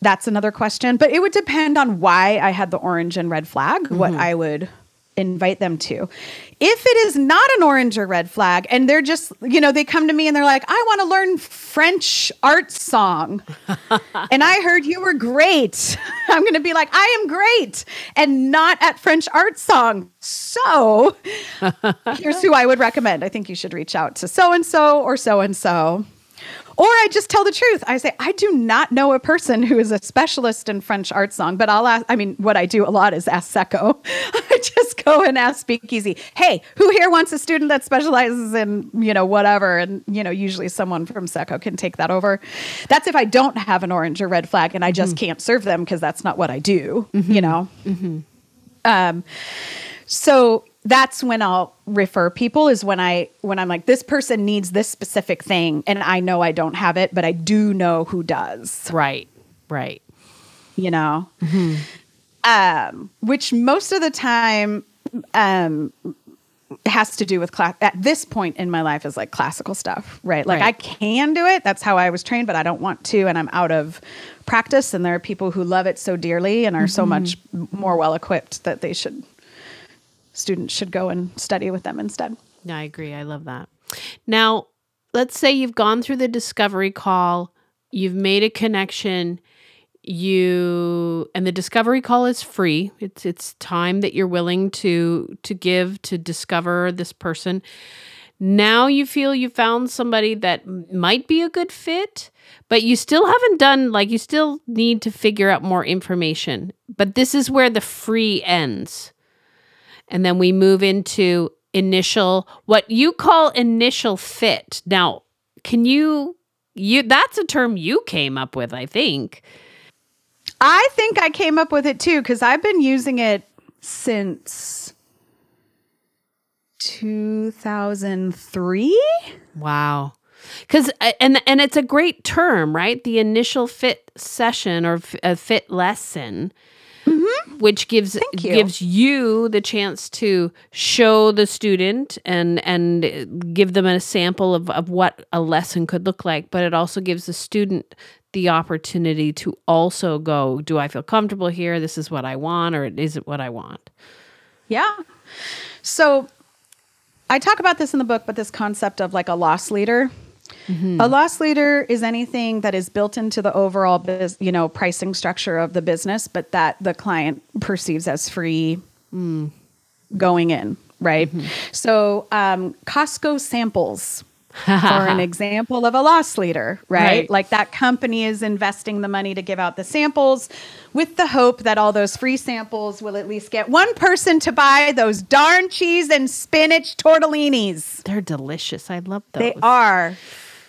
that's 0.00 0.28
another 0.28 0.52
question. 0.52 0.96
But 0.96 1.10
it 1.10 1.20
would 1.20 1.32
depend 1.32 1.76
on 1.76 2.00
why 2.00 2.38
I 2.38 2.50
had 2.50 2.70
the 2.70 2.78
orange 2.78 3.16
and 3.16 3.28
red 3.28 3.48
flag, 3.48 3.90
what 3.90 4.12
mm-hmm. 4.12 4.20
I 4.20 4.34
would 4.34 4.68
invite 5.20 5.60
them 5.60 5.78
to. 5.78 6.08
If 6.58 6.86
it 6.86 6.96
is 7.06 7.16
not 7.16 7.48
an 7.56 7.62
orange 7.62 7.98
or 7.98 8.06
red 8.06 8.30
flag 8.30 8.66
and 8.70 8.88
they're 8.88 9.02
just, 9.02 9.32
you 9.42 9.60
know, 9.60 9.72
they 9.72 9.84
come 9.84 10.08
to 10.08 10.14
me 10.14 10.26
and 10.26 10.34
they're 10.34 10.44
like, 10.44 10.64
I 10.68 10.84
want 10.86 11.00
to 11.02 11.06
learn 11.06 11.38
French 11.38 12.32
art 12.42 12.70
song. 12.70 13.42
and 14.30 14.42
I 14.44 14.60
heard 14.62 14.84
you 14.84 15.00
were 15.00 15.14
great. 15.14 15.98
I'm 16.28 16.42
going 16.42 16.54
to 16.54 16.60
be 16.60 16.74
like, 16.74 16.88
I 16.92 17.18
am 17.20 17.28
great 17.28 17.84
and 18.16 18.50
not 18.50 18.78
at 18.80 18.98
French 18.98 19.28
art 19.32 19.58
song. 19.58 20.10
So 20.20 21.16
here's 22.16 22.42
who 22.42 22.52
I 22.54 22.66
would 22.66 22.78
recommend. 22.78 23.24
I 23.24 23.28
think 23.28 23.48
you 23.48 23.54
should 23.54 23.74
reach 23.74 23.94
out 23.94 24.16
to 24.16 24.28
so 24.28 24.52
and 24.52 24.64
so 24.64 25.02
or 25.02 25.16
so 25.16 25.40
and 25.40 25.56
so. 25.56 26.04
Or 26.80 26.86
I 26.86 27.08
just 27.10 27.28
tell 27.28 27.44
the 27.44 27.52
truth. 27.52 27.84
I 27.86 27.98
say, 27.98 28.14
I 28.18 28.32
do 28.32 28.52
not 28.52 28.90
know 28.90 29.12
a 29.12 29.20
person 29.20 29.62
who 29.62 29.78
is 29.78 29.92
a 29.92 29.98
specialist 30.02 30.66
in 30.66 30.80
French 30.80 31.12
art 31.12 31.30
song, 31.30 31.58
but 31.58 31.68
I'll 31.68 31.86
ask, 31.86 32.06
I 32.08 32.16
mean, 32.16 32.36
what 32.36 32.56
I 32.56 32.64
do 32.64 32.88
a 32.88 32.88
lot 32.88 33.12
is 33.12 33.28
ask 33.28 33.50
Seco. 33.50 34.00
I 34.06 34.60
just 34.62 35.04
go 35.04 35.22
and 35.22 35.36
ask 35.36 35.60
Speakeasy, 35.60 36.16
hey, 36.36 36.62
who 36.76 36.88
here 36.88 37.10
wants 37.10 37.32
a 37.32 37.38
student 37.38 37.68
that 37.68 37.84
specializes 37.84 38.54
in, 38.54 38.88
you 38.94 39.12
know, 39.12 39.26
whatever? 39.26 39.76
And, 39.76 40.02
you 40.06 40.24
know, 40.24 40.30
usually 40.30 40.70
someone 40.70 41.04
from 41.04 41.26
Seco 41.26 41.58
can 41.58 41.76
take 41.76 41.98
that 41.98 42.10
over. 42.10 42.40
That's 42.88 43.06
if 43.06 43.14
I 43.14 43.26
don't 43.26 43.58
have 43.58 43.82
an 43.82 43.92
orange 43.92 44.22
or 44.22 44.28
red 44.28 44.48
flag 44.48 44.74
and 44.74 44.82
I 44.82 44.90
just 44.90 45.16
mm-hmm. 45.16 45.26
can't 45.26 45.40
serve 45.42 45.64
them 45.64 45.84
because 45.84 46.00
that's 46.00 46.24
not 46.24 46.38
what 46.38 46.50
I 46.50 46.60
do, 46.60 47.06
mm-hmm. 47.12 47.30
you 47.30 47.42
know? 47.42 47.68
Mm-hmm. 47.84 48.20
Um, 48.86 49.22
so 50.06 50.64
that's 50.84 51.22
when 51.22 51.42
I'll 51.42 51.74
refer 51.86 52.30
people 52.30 52.68
is 52.68 52.84
when 52.84 53.00
I 53.00 53.28
when 53.42 53.58
I'm 53.58 53.68
like 53.68 53.86
this 53.86 54.02
person 54.02 54.44
needs 54.44 54.72
this 54.72 54.88
specific 54.88 55.42
thing 55.42 55.84
and 55.86 56.02
I 56.02 56.20
know 56.20 56.40
I 56.40 56.52
don't 56.52 56.74
have 56.74 56.96
it 56.96 57.14
but 57.14 57.24
I 57.24 57.32
do 57.32 57.74
know 57.74 58.04
who 58.04 58.22
does. 58.22 58.90
Right. 58.92 59.28
Right. 59.68 60.02
You 60.76 60.90
know. 60.90 61.28
Mm-hmm. 61.42 61.76
Um 62.44 63.10
which 63.20 63.52
most 63.52 63.92
of 63.92 64.00
the 64.00 64.10
time 64.10 64.84
um 65.34 65.92
has 66.86 67.16
to 67.16 67.26
do 67.26 67.40
with 67.40 67.52
class 67.52 67.74
at 67.80 68.00
this 68.00 68.24
point 68.24 68.56
in 68.56 68.70
my 68.70 68.80
life 68.80 69.04
is 69.04 69.16
like 69.16 69.32
classical 69.32 69.74
stuff, 69.74 70.20
right? 70.22 70.46
Like 70.46 70.60
right. 70.60 70.68
I 70.68 70.72
can 70.72 71.34
do 71.34 71.44
it. 71.44 71.64
That's 71.64 71.82
how 71.82 71.98
I 71.98 72.10
was 72.10 72.22
trained, 72.22 72.46
but 72.46 72.56
I 72.56 72.62
don't 72.62 72.80
want 72.80 73.04
to 73.06 73.26
and 73.26 73.36
I'm 73.36 73.50
out 73.52 73.72
of 73.72 74.00
practice 74.46 74.94
and 74.94 75.04
there 75.04 75.14
are 75.14 75.20
people 75.20 75.50
who 75.50 75.62
love 75.62 75.86
it 75.86 75.98
so 75.98 76.16
dearly 76.16 76.64
and 76.64 76.74
are 76.74 76.80
mm-hmm. 76.80 76.86
so 76.86 77.04
much 77.04 77.36
more 77.72 77.96
well 77.96 78.14
equipped 78.14 78.64
that 78.64 78.80
they 78.80 78.94
should 78.94 79.22
students 80.40 80.74
should 80.74 80.90
go 80.90 81.08
and 81.08 81.30
study 81.38 81.70
with 81.70 81.82
them 81.82 82.00
instead. 82.00 82.36
Yeah, 82.64 82.78
I 82.78 82.82
agree. 82.82 83.14
I 83.14 83.22
love 83.22 83.44
that. 83.44 83.68
Now, 84.26 84.66
let's 85.12 85.38
say 85.38 85.50
you've 85.50 85.74
gone 85.74 86.02
through 86.02 86.16
the 86.16 86.28
discovery 86.28 86.90
call, 86.90 87.54
you've 87.90 88.14
made 88.14 88.42
a 88.42 88.50
connection, 88.50 89.40
you 90.02 91.28
and 91.34 91.46
the 91.46 91.52
discovery 91.52 92.00
call 92.00 92.26
is 92.26 92.42
free. 92.42 92.90
It's 93.00 93.26
it's 93.26 93.54
time 93.54 94.00
that 94.00 94.14
you're 94.14 94.26
willing 94.26 94.70
to 94.72 95.36
to 95.42 95.54
give 95.54 96.00
to 96.02 96.16
discover 96.16 96.90
this 96.90 97.12
person. 97.12 97.62
Now 98.42 98.86
you 98.86 99.04
feel 99.04 99.34
you 99.34 99.50
found 99.50 99.90
somebody 99.90 100.34
that 100.36 100.66
might 100.90 101.28
be 101.28 101.42
a 101.42 101.50
good 101.50 101.70
fit, 101.70 102.30
but 102.70 102.82
you 102.82 102.96
still 102.96 103.26
haven't 103.26 103.60
done 103.60 103.92
like 103.92 104.08
you 104.08 104.16
still 104.16 104.60
need 104.66 105.02
to 105.02 105.10
figure 105.10 105.50
out 105.50 105.62
more 105.62 105.84
information. 105.84 106.72
But 106.96 107.14
this 107.14 107.34
is 107.34 107.50
where 107.50 107.68
the 107.68 107.82
free 107.82 108.42
ends. 108.44 109.12
And 110.10 110.24
then 110.24 110.38
we 110.38 110.52
move 110.52 110.82
into 110.82 111.50
initial, 111.72 112.48
what 112.66 112.90
you 112.90 113.12
call 113.12 113.50
initial 113.50 114.16
fit. 114.16 114.82
Now, 114.86 115.22
can 115.62 115.84
you, 115.84 116.36
you, 116.74 117.02
that's 117.02 117.38
a 117.38 117.44
term 117.44 117.76
you 117.76 118.02
came 118.06 118.36
up 118.36 118.56
with, 118.56 118.74
I 118.74 118.86
think. 118.86 119.42
I 120.60 120.88
think 120.92 121.22
I 121.22 121.30
came 121.30 121.58
up 121.58 121.72
with 121.72 121.86
it 121.86 122.00
too, 122.00 122.20
because 122.20 122.42
I've 122.42 122.62
been 122.62 122.82
using 122.82 123.18
it 123.18 123.44
since 123.80 124.92
2003. 126.80 129.02
Wow. 129.56 130.12
Cuz 130.68 130.90
uh, 131.00 131.12
and 131.20 131.40
and 131.46 131.60
it's 131.60 131.76
a 131.76 131.82
great 131.82 132.24
term, 132.24 132.74
right? 132.74 133.04
The 133.04 133.18
initial 133.18 133.66
fit 133.66 134.10
session 134.16 134.86
or 134.86 135.00
a 135.22 135.36
fit 135.36 135.70
lesson. 135.70 136.52
Which 137.60 137.88
gives 137.88 138.14
you. 138.14 138.22
gives 138.32 138.82
you 138.82 139.48
the 139.48 139.60
chance 139.60 140.08
to 140.08 140.50
show 140.72 141.30
the 141.30 141.46
student 141.46 142.18
and 142.24 142.64
and 142.66 143.54
give 143.54 143.74
them 143.74 143.86
a 143.86 144.00
sample 144.00 144.54
of, 144.54 144.70
of 144.70 144.88
what 144.88 145.24
a 145.32 145.40
lesson 145.40 145.86
could 145.86 146.06
look 146.06 146.24
like. 146.24 146.50
But 146.50 146.64
it 146.64 146.74
also 146.74 147.00
gives 147.00 147.26
the 147.26 147.32
student 147.32 147.94
the 148.32 148.48
opportunity 148.48 149.32
to 149.32 149.56
also 149.66 150.18
go, 150.18 150.60
do 150.60 150.78
I 150.78 150.88
feel 150.88 151.02
comfortable 151.02 151.48
here? 151.48 151.80
This 151.80 151.98
is 151.98 152.10
what 152.10 152.24
I 152.24 152.36
want, 152.36 152.74
or 152.74 152.84
is 152.84 153.16
it 153.16 153.26
what 153.26 153.40
I 153.40 153.50
want? 153.50 153.90
Yeah. 154.68 154.96
So 155.82 156.28
I 157.28 157.38
talk 157.38 157.58
about 157.58 157.78
this 157.78 157.92
in 157.92 157.98
the 157.98 158.04
book, 158.04 158.22
but 158.26 158.36
this 158.36 158.50
concept 158.50 159.00
of 159.00 159.12
like 159.12 159.28
a 159.28 159.34
loss 159.34 159.70
leader 159.70 160.10
Mm-hmm. 160.66 161.00
A 161.00 161.08
loss 161.08 161.40
leader 161.40 161.82
is 161.88 162.02
anything 162.02 162.60
that 162.60 162.74
is 162.74 162.88
built 162.88 163.16
into 163.16 163.42
the 163.42 163.52
overall, 163.54 163.98
biz, 163.98 164.36
you 164.40 164.52
know, 164.52 164.68
pricing 164.68 165.14
structure 165.14 165.58
of 165.58 165.72
the 165.72 165.82
business, 165.82 166.28
but 166.28 166.52
that 166.52 166.76
the 166.80 166.94
client 166.94 167.42
perceives 167.60 168.06
as 168.06 168.28
free 168.28 168.78
mm. 169.12 169.50
going 170.16 170.50
in, 170.50 170.76
right? 171.00 171.28
Mm-hmm. 171.28 171.46
So, 171.72 172.26
um, 172.32 172.74
Costco 172.86 173.40
samples 173.40 174.24
are 174.66 175.08
an 175.08 175.20
example 175.20 175.86
of 175.86 175.94
a 175.94 176.02
loss 176.02 176.36
leader, 176.38 176.80
right? 176.88 177.02
right? 177.02 177.30
Like 177.30 177.50
that 177.50 177.72
company 177.72 178.24
is 178.24 178.42
investing 178.42 179.00
the 179.00 179.08
money 179.08 179.34
to 179.34 179.42
give 179.42 179.58
out 179.58 179.76
the 179.76 179.84
samples 179.84 180.48
with 180.92 181.16
the 181.16 181.26
hope 181.26 181.62
that 181.62 181.78
all 181.78 181.92
those 181.92 182.16
free 182.16 182.36
samples 182.36 183.00
will 183.00 183.16
at 183.16 183.28
least 183.28 183.50
get 183.50 183.68
one 183.68 183.92
person 183.94 184.40
to 184.40 184.52
buy 184.52 184.92
those 184.94 185.22
darn 185.22 185.68
cheese 185.68 186.10
and 186.10 186.28
spinach 186.30 186.96
tortellinis. 186.96 188.02
They're 188.04 188.20
delicious. 188.20 188.90
I 188.90 189.00
love 189.00 189.22
those. 189.32 189.40
They 189.40 189.54
are. 189.62 190.16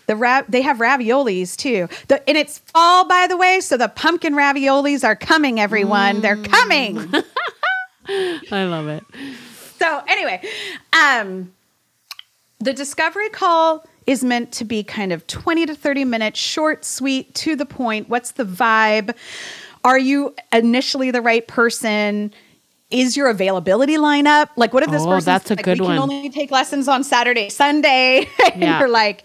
The 0.08 0.16
ra- 0.16 0.44
they 0.48 0.62
have 0.62 0.78
raviolis 0.78 1.56
too. 1.56 1.88
The, 2.08 2.28
and 2.28 2.38
it's 2.38 2.60
fall, 2.60 3.08
by 3.08 3.28
the 3.28 3.38
way, 3.38 3.62
so 3.62 3.78
the 3.78 3.88
pumpkin 3.88 4.34
raviolis 4.34 5.04
are 5.04 5.16
coming, 5.16 5.60
everyone. 5.60 6.18
Mm. 6.18 6.22
They're 6.22 6.44
coming. 6.44 6.98
I 8.52 8.66
love 8.66 8.88
it. 8.88 9.04
So 9.80 10.04
anyway, 10.08 10.44
um, 10.94 11.54
the 12.62 12.74
discovery 12.74 13.30
call 13.30 13.86
is 14.08 14.24
meant 14.24 14.52
to 14.54 14.66
be 14.66 14.84
kind 14.84 15.12
of 15.12 15.26
20 15.28 15.66
to 15.68 15.76
30 15.76 16.06
minutes, 16.06 16.40
short, 16.40 16.86
sweet, 16.86 17.34
to 17.36 17.56
the 17.56 17.66
point. 17.66 18.10
What's 18.10 18.32
the 18.32 18.46
vibe? 18.46 19.16
Are 19.84 20.00
you 20.00 20.36
initially 20.54 21.12
the 21.12 21.22
right 21.22 21.48
person? 21.48 22.34
Is 22.92 23.16
your 23.16 23.30
availability 23.30 23.96
lineup 23.96 24.50
like 24.58 24.74
what 24.74 24.84
if 24.84 24.92
this 24.92 25.04
oh, 25.04 25.08
person 25.08 25.26
that's 25.26 25.50
a 25.50 25.56
like, 25.56 25.64
good 25.64 25.80
we 25.80 25.88
one. 25.88 25.96
can 25.96 26.04
only 26.04 26.30
take 26.30 26.52
lessons 26.52 26.90
on 26.90 27.06
Saturday, 27.06 27.48
Sunday, 27.48 28.28
and 28.54 28.62
yeah. 28.62 28.80
you're 28.80 28.90
like, 28.90 29.24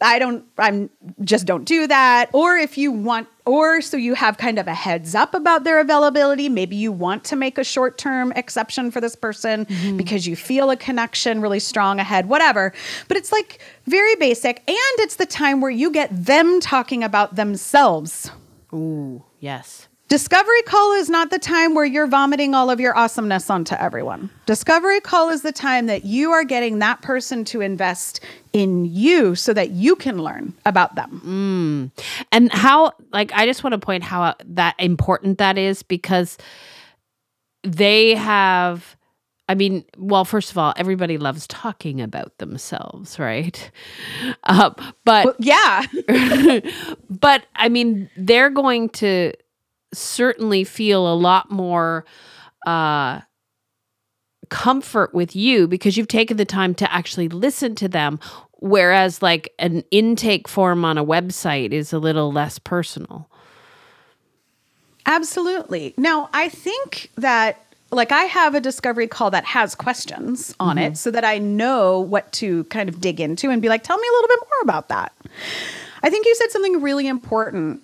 I 0.00 0.18
don't, 0.18 0.44
I'm 0.58 0.90
just 1.22 1.46
don't 1.46 1.64
do 1.64 1.86
that. 1.86 2.28
Or 2.32 2.56
if 2.56 2.76
you 2.76 2.92
want, 2.92 3.28
or 3.46 3.80
so 3.80 3.96
you 3.96 4.14
have 4.14 4.36
kind 4.36 4.58
of 4.58 4.66
a 4.66 4.74
heads 4.74 5.14
up 5.14 5.34
about 5.34 5.64
their 5.64 5.80
availability. 5.80 6.48
Maybe 6.48 6.76
you 6.76 6.92
want 6.92 7.24
to 7.24 7.36
make 7.36 7.56
a 7.56 7.64
short 7.64 7.96
term 7.96 8.32
exception 8.32 8.90
for 8.90 9.00
this 9.00 9.16
person 9.16 9.64
mm-hmm. 9.64 9.96
because 9.96 10.26
you 10.26 10.36
feel 10.36 10.70
a 10.70 10.76
connection 10.76 11.40
really 11.40 11.60
strong 11.60 11.98
ahead, 11.98 12.28
whatever. 12.28 12.74
But 13.08 13.16
it's 13.16 13.32
like 13.32 13.60
very 13.86 14.16
basic. 14.16 14.58
And 14.68 15.00
it's 15.00 15.16
the 15.16 15.26
time 15.26 15.60
where 15.60 15.70
you 15.70 15.90
get 15.90 16.10
them 16.12 16.60
talking 16.60 17.02
about 17.02 17.36
themselves. 17.36 18.30
Ooh, 18.74 19.24
yes. 19.40 19.88
Discovery 20.08 20.62
call 20.62 20.92
is 20.92 21.10
not 21.10 21.30
the 21.30 21.38
time 21.38 21.74
where 21.74 21.84
you're 21.84 22.06
vomiting 22.06 22.54
all 22.54 22.70
of 22.70 22.78
your 22.78 22.96
awesomeness 22.96 23.50
onto 23.50 23.74
everyone. 23.74 24.30
Discovery 24.46 25.00
call 25.00 25.30
is 25.30 25.42
the 25.42 25.50
time 25.50 25.86
that 25.86 26.04
you 26.04 26.30
are 26.30 26.44
getting 26.44 26.78
that 26.78 27.02
person 27.02 27.44
to 27.46 27.60
invest 27.60 28.20
in 28.56 28.86
you 28.86 29.34
so 29.34 29.52
that 29.52 29.72
you 29.72 29.94
can 29.94 30.16
learn 30.16 30.54
about 30.64 30.94
them. 30.94 31.90
Mm. 31.92 32.02
And 32.32 32.50
how, 32.50 32.92
like, 33.12 33.30
I 33.34 33.44
just 33.44 33.62
want 33.62 33.74
to 33.74 33.78
point 33.78 34.02
how 34.02 34.34
that 34.46 34.74
important 34.78 35.36
that 35.36 35.58
is 35.58 35.82
because 35.82 36.38
they 37.62 38.14
have. 38.14 38.96
I 39.48 39.54
mean, 39.54 39.84
well, 39.96 40.24
first 40.24 40.50
of 40.50 40.58
all, 40.58 40.72
everybody 40.76 41.18
loves 41.18 41.46
talking 41.46 42.00
about 42.00 42.38
themselves, 42.38 43.18
right? 43.18 43.70
Uh, 44.44 44.70
but 45.04 45.24
well, 45.26 45.34
yeah, 45.40 45.82
but 47.10 47.46
I 47.56 47.68
mean, 47.68 48.08
they're 48.16 48.50
going 48.50 48.88
to 48.90 49.32
certainly 49.92 50.62
feel 50.62 51.12
a 51.12 51.14
lot 51.14 51.50
more 51.50 52.04
uh, 52.64 53.20
comfort 54.48 55.14
with 55.14 55.34
you 55.34 55.66
because 55.66 55.96
you've 55.96 56.08
taken 56.08 56.36
the 56.36 56.44
time 56.44 56.74
to 56.74 56.92
actually 56.92 57.28
listen 57.28 57.74
to 57.76 57.88
them. 57.88 58.18
Whereas, 58.60 59.22
like 59.22 59.52
an 59.58 59.84
intake 59.90 60.48
form 60.48 60.84
on 60.84 60.98
a 60.98 61.04
website 61.04 61.72
is 61.72 61.92
a 61.92 61.98
little 61.98 62.32
less 62.32 62.58
personal. 62.58 63.28
Absolutely. 65.04 65.94
Now, 65.96 66.28
I 66.32 66.48
think 66.48 67.10
that 67.16 67.62
like 67.92 68.10
I 68.10 68.24
have 68.24 68.54
a 68.54 68.60
discovery 68.60 69.06
call 69.06 69.30
that 69.30 69.44
has 69.44 69.74
questions 69.74 70.54
on 70.58 70.76
mm-hmm. 70.76 70.92
it 70.92 70.96
so 70.96 71.10
that 71.12 71.24
I 71.24 71.38
know 71.38 72.00
what 72.00 72.32
to 72.32 72.64
kind 72.64 72.88
of 72.88 73.00
dig 73.00 73.20
into 73.20 73.50
and 73.50 73.62
be 73.62 73.68
like, 73.68 73.84
tell 73.84 73.96
me 73.96 74.08
a 74.08 74.12
little 74.14 74.28
bit 74.28 74.40
more 74.40 74.62
about 74.62 74.88
that. 74.88 75.12
I 76.02 76.10
think 76.10 76.26
you 76.26 76.34
said 76.34 76.50
something 76.50 76.80
really 76.80 77.06
important 77.06 77.82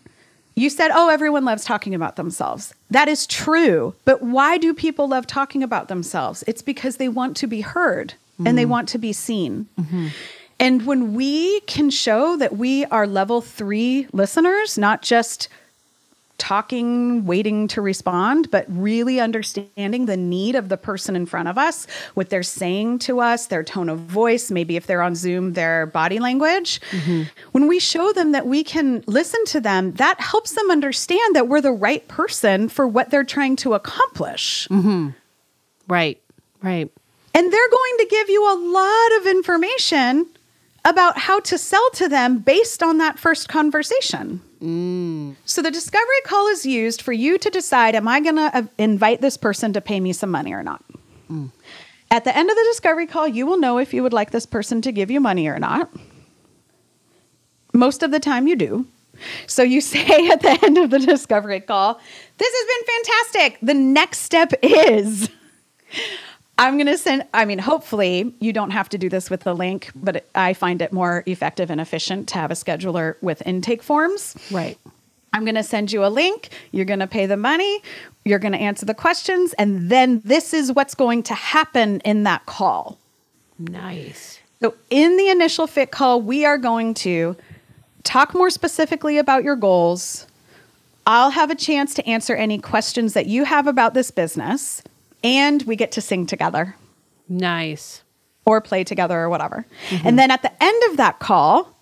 you 0.55 0.69
said, 0.69 0.91
oh, 0.93 1.09
everyone 1.09 1.45
loves 1.45 1.65
talking 1.65 1.95
about 1.95 2.17
themselves. 2.17 2.75
That 2.91 3.09
is 3.09 3.27
true. 3.27 3.95
But 4.05 4.23
why 4.23 4.59
do 4.59 4.75
people 4.75 5.09
love 5.09 5.27
talking 5.27 5.63
about 5.63 5.89
themselves? 5.89 6.45
It's 6.47 6.63
because 6.63 6.97
they 6.97 7.09
want 7.09 7.37
to 7.39 7.47
be 7.47 7.63
heard 7.63 8.15
mm-hmm. 8.35 8.47
and 8.47 8.59
they 8.59 8.65
mm. 8.65 8.69
want 8.69 8.89
to 8.91 8.99
be 8.99 9.13
seen. 9.13 9.67
Mm-hmm. 9.81 10.09
And 10.63 10.87
when 10.87 11.15
we 11.15 11.59
can 11.63 11.91
show 11.91 12.37
that 12.37 12.57
we 12.57 12.85
are 12.85 13.05
level 13.05 13.41
three 13.41 14.07
listeners, 14.13 14.79
not 14.79 15.03
just 15.03 15.49
talking, 16.39 17.27
waiting 17.27 17.67
to 17.67 17.81
respond, 17.81 18.49
but 18.53 18.65
really 18.69 19.19
understanding 19.19 20.07
the 20.07 20.17
need 20.17 20.55
of 20.55 20.69
the 20.69 20.77
person 20.77 21.17
in 21.17 21.27
front 21.27 21.49
of 21.49 21.59
us, 21.59 21.89
what 22.15 22.31
they're 22.31 22.45
saying 22.45 23.01
to 23.01 23.19
us, 23.19 23.49
their 23.49 23.65
tone 23.65 23.89
of 23.89 23.99
voice, 23.99 24.53
maybe 24.53 24.77
if 24.77 24.87
they're 24.87 25.03
on 25.03 25.17
Zoom, 25.17 25.55
their 25.55 25.87
body 25.87 26.21
language. 26.21 26.81
Mm-hmm. 26.93 27.23
When 27.51 27.67
we 27.67 27.81
show 27.81 28.13
them 28.13 28.31
that 28.31 28.47
we 28.47 28.63
can 28.63 29.03
listen 29.09 29.45
to 29.47 29.61
them, 29.61 29.93
that 29.95 30.21
helps 30.21 30.53
them 30.53 30.71
understand 30.71 31.35
that 31.35 31.49
we're 31.49 31.61
the 31.61 31.73
right 31.73 32.07
person 32.07 32.69
for 32.69 32.87
what 32.87 33.11
they're 33.11 33.25
trying 33.25 33.57
to 33.57 33.75
accomplish. 33.75 34.69
Mm-hmm. 34.69 35.09
Right. 35.89 36.21
Right. 36.63 36.89
And 37.35 37.53
they're 37.53 37.71
going 37.71 37.99
to 37.99 38.07
give 38.09 38.29
you 38.29 38.45
a 38.45 38.57
lot 38.73 39.21
of 39.21 39.27
information 39.27 40.27
about 40.85 41.17
how 41.17 41.41
to 41.41 41.57
sell 41.57 41.89
to 41.95 42.09
them 42.09 42.39
based 42.39 42.83
on 42.83 42.99
that 42.99 43.19
first 43.19 43.49
conversation. 43.49 44.41
Mm. 44.61 45.37
So 45.45 45.63
the 45.63 45.71
discovery 45.71 46.21
call 46.25 46.49
is 46.49 46.67
used 46.67 47.03
for 47.03 47.13
you 47.13 47.39
to 47.39 47.51
decide 47.51 47.95
am 47.95 48.09
I 48.09 48.21
going 48.21 48.37
to 48.37 48.51
uh, 48.57 48.63
invite 48.79 49.21
this 49.21 49.37
person 49.37 49.73
to 49.73 49.81
pay 49.81 50.01
me 50.01 50.13
some 50.13 50.31
money 50.31 50.53
or 50.53 50.63
not? 50.63 50.85
Mm. 51.31 51.51
At 52.11 52.25
the 52.25 52.37
end 52.37 52.51
of 52.51 52.57
the 52.57 52.65
discovery 52.71 53.07
call, 53.07 53.27
you 53.27 53.47
will 53.47 53.59
know 53.59 53.79
if 53.79 53.95
you 53.95 54.03
would 54.03 54.13
like 54.13 54.33
this 54.33 54.45
person 54.45 54.83
to 54.83 54.93
give 54.93 55.11
you 55.11 55.21
money 55.21 55.47
or 55.47 55.59
not. 55.59 55.91
Most 57.73 58.03
of 58.03 58.11
the 58.11 58.21
time, 58.21 58.47
you 58.47 58.57
do. 58.57 58.87
So 59.47 59.63
you 59.63 59.81
say 59.93 60.29
at 60.29 60.43
the 60.43 60.59
end 60.63 60.79
of 60.79 60.91
the 60.91 60.99
discovery 60.99 61.61
call, 61.61 62.01
This 62.39 62.53
has 62.53 62.67
been 62.67 63.05
fantastic. 63.05 63.59
The 63.63 63.75
next 63.75 64.21
step 64.21 64.53
is 64.63 65.31
I'm 66.59 66.77
going 66.77 66.87
to 66.87 66.99
send, 66.99 67.25
I 67.33 67.45
mean, 67.45 67.59
hopefully 67.59 68.35
you 68.39 68.53
don't 68.53 68.71
have 68.71 68.89
to 68.91 68.99
do 68.99 69.09
this 69.09 69.31
with 69.31 69.41
the 69.41 69.55
link, 69.55 69.91
but 69.95 70.25
I 70.35 70.53
find 70.53 70.83
it 70.83 70.93
more 70.93 71.25
effective 71.27 71.71
and 71.71 71.81
efficient 71.81 72.29
to 72.29 72.35
have 72.35 72.51
a 72.51 72.55
scheduler 72.55 73.17
with 73.21 73.43
intake 73.47 73.83
forms. 73.83 74.37
Right. 74.51 74.79
I'm 75.33 75.45
going 75.45 75.55
to 75.55 75.63
send 75.63 75.93
you 75.93 76.05
a 76.05 76.09
link. 76.09 76.51
You're 76.73 76.85
going 76.85 77.01
to 77.01 77.07
pay 77.07 77.27
the 77.27 77.39
money. 77.39 77.83
You're 78.25 78.39
going 78.39 78.53
to 78.53 78.59
answer 78.59 78.85
the 78.85 78.95
questions. 78.95 79.55
And 79.55 79.91
then 79.91 80.21
this 80.25 80.53
is 80.53 80.73
what's 80.73 80.95
going 80.95 81.23
to 81.25 81.35
happen 81.35 82.01
in 82.01 82.25
that 82.25 82.45
call. 82.47 82.99
Nice. 83.59 84.39
So, 84.61 84.75
in 84.91 85.17
the 85.17 85.29
initial 85.29 85.67
fit 85.67 85.91
call, 85.91 86.21
we 86.21 86.45
are 86.45 86.59
going 86.59 86.95
to 86.95 87.37
talk 88.05 88.35
more 88.35 88.51
specifically 88.51 89.19
about 89.19 89.43
your 89.43 89.57
goals. 89.57 90.27
I'll 91.07 91.31
have 91.31 91.51
a 91.51 91.57
chance 91.57 91.95
to 91.95 92.07
answer 92.07 92.37
any 92.37 92.59
questions 92.59 93.15
that 93.15 93.27
you 93.27 93.45
have 93.45 93.67
about 93.67 93.95
this 93.95 94.13
business, 94.13 94.83
and 95.23 95.63
we 95.63 95.77
get 95.77 95.93
to 95.93 96.01
sing 96.01 96.27
together 96.27 96.77
Nice. 97.29 98.03
or 98.45 98.61
play 98.61 98.85
together 98.85 99.19
or 99.19 99.29
whatever. 99.29 99.67
Mm-hmm. 99.89 100.07
And 100.07 100.19
then 100.19 100.31
at 100.31 100.43
the 100.43 100.53
end 100.63 100.83
of 100.91 100.97
that 100.97 101.19
call, 101.19 101.79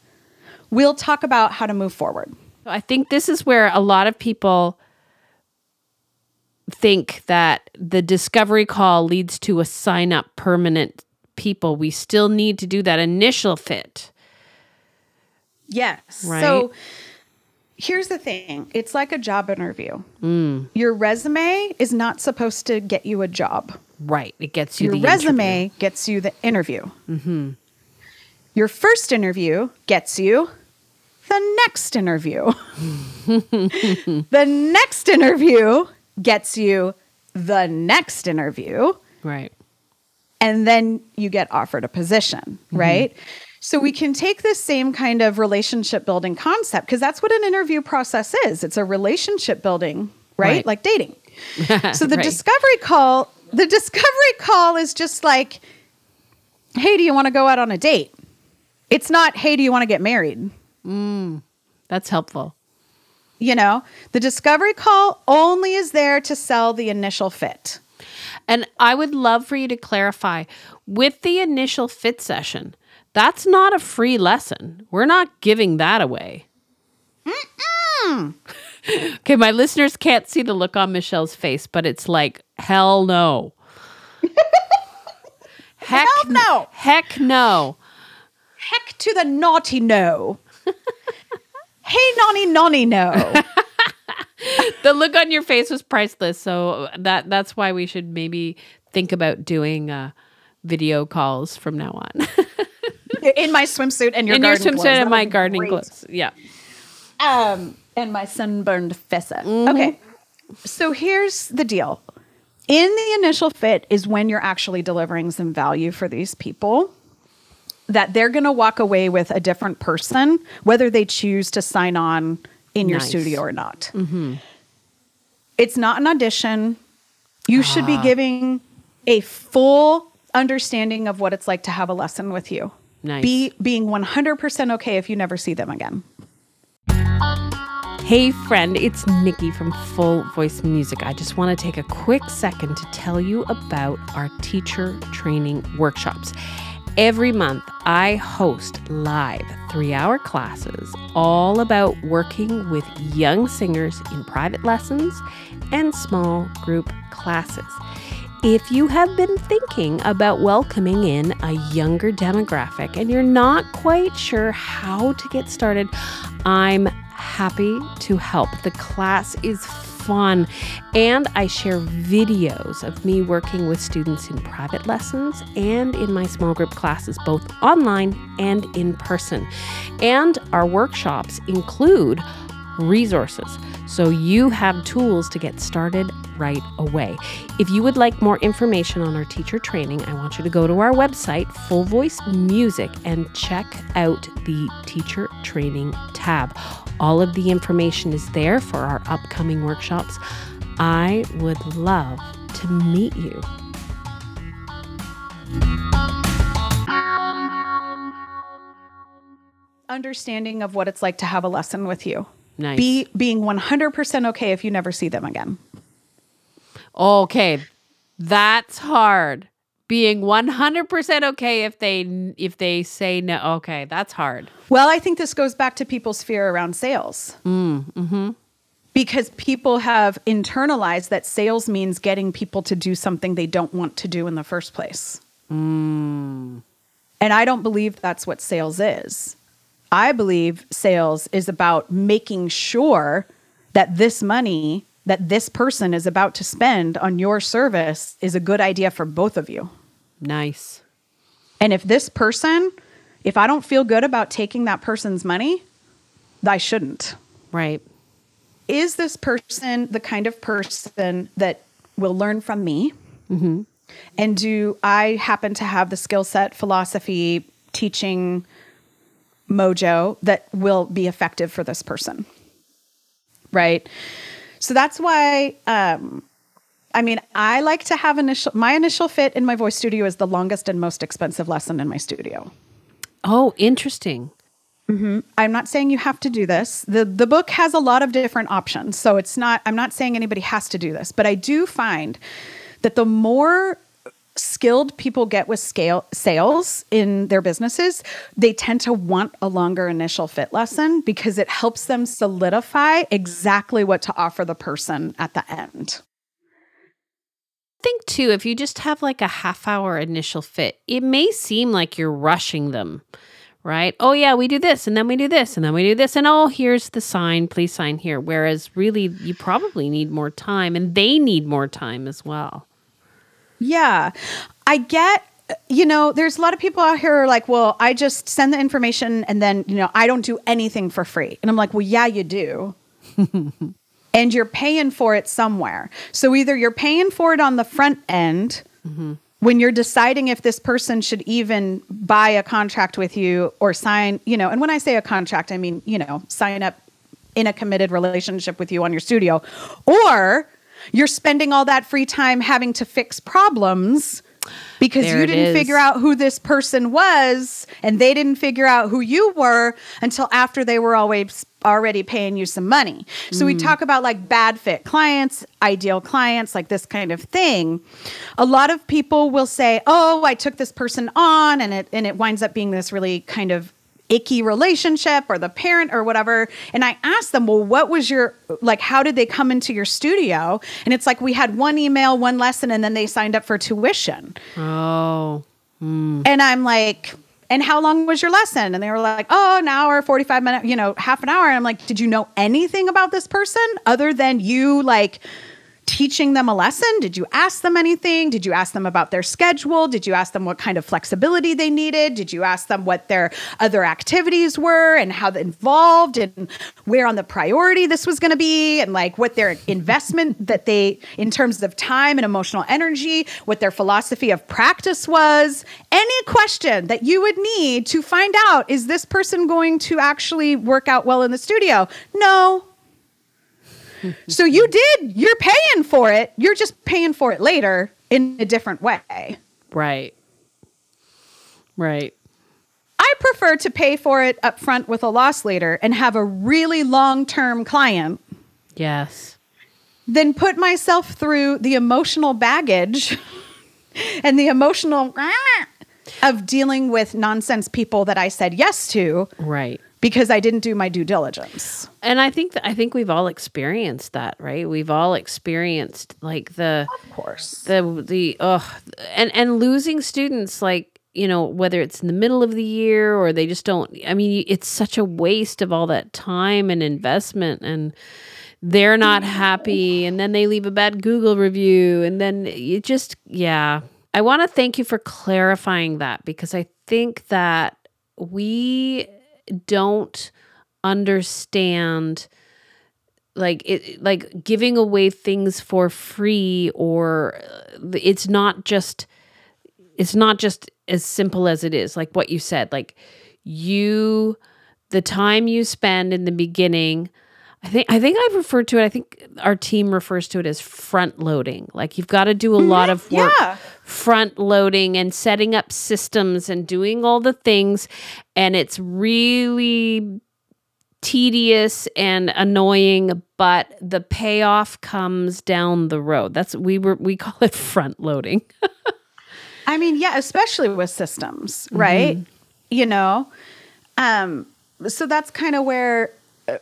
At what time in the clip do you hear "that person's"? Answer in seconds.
254.66-255.24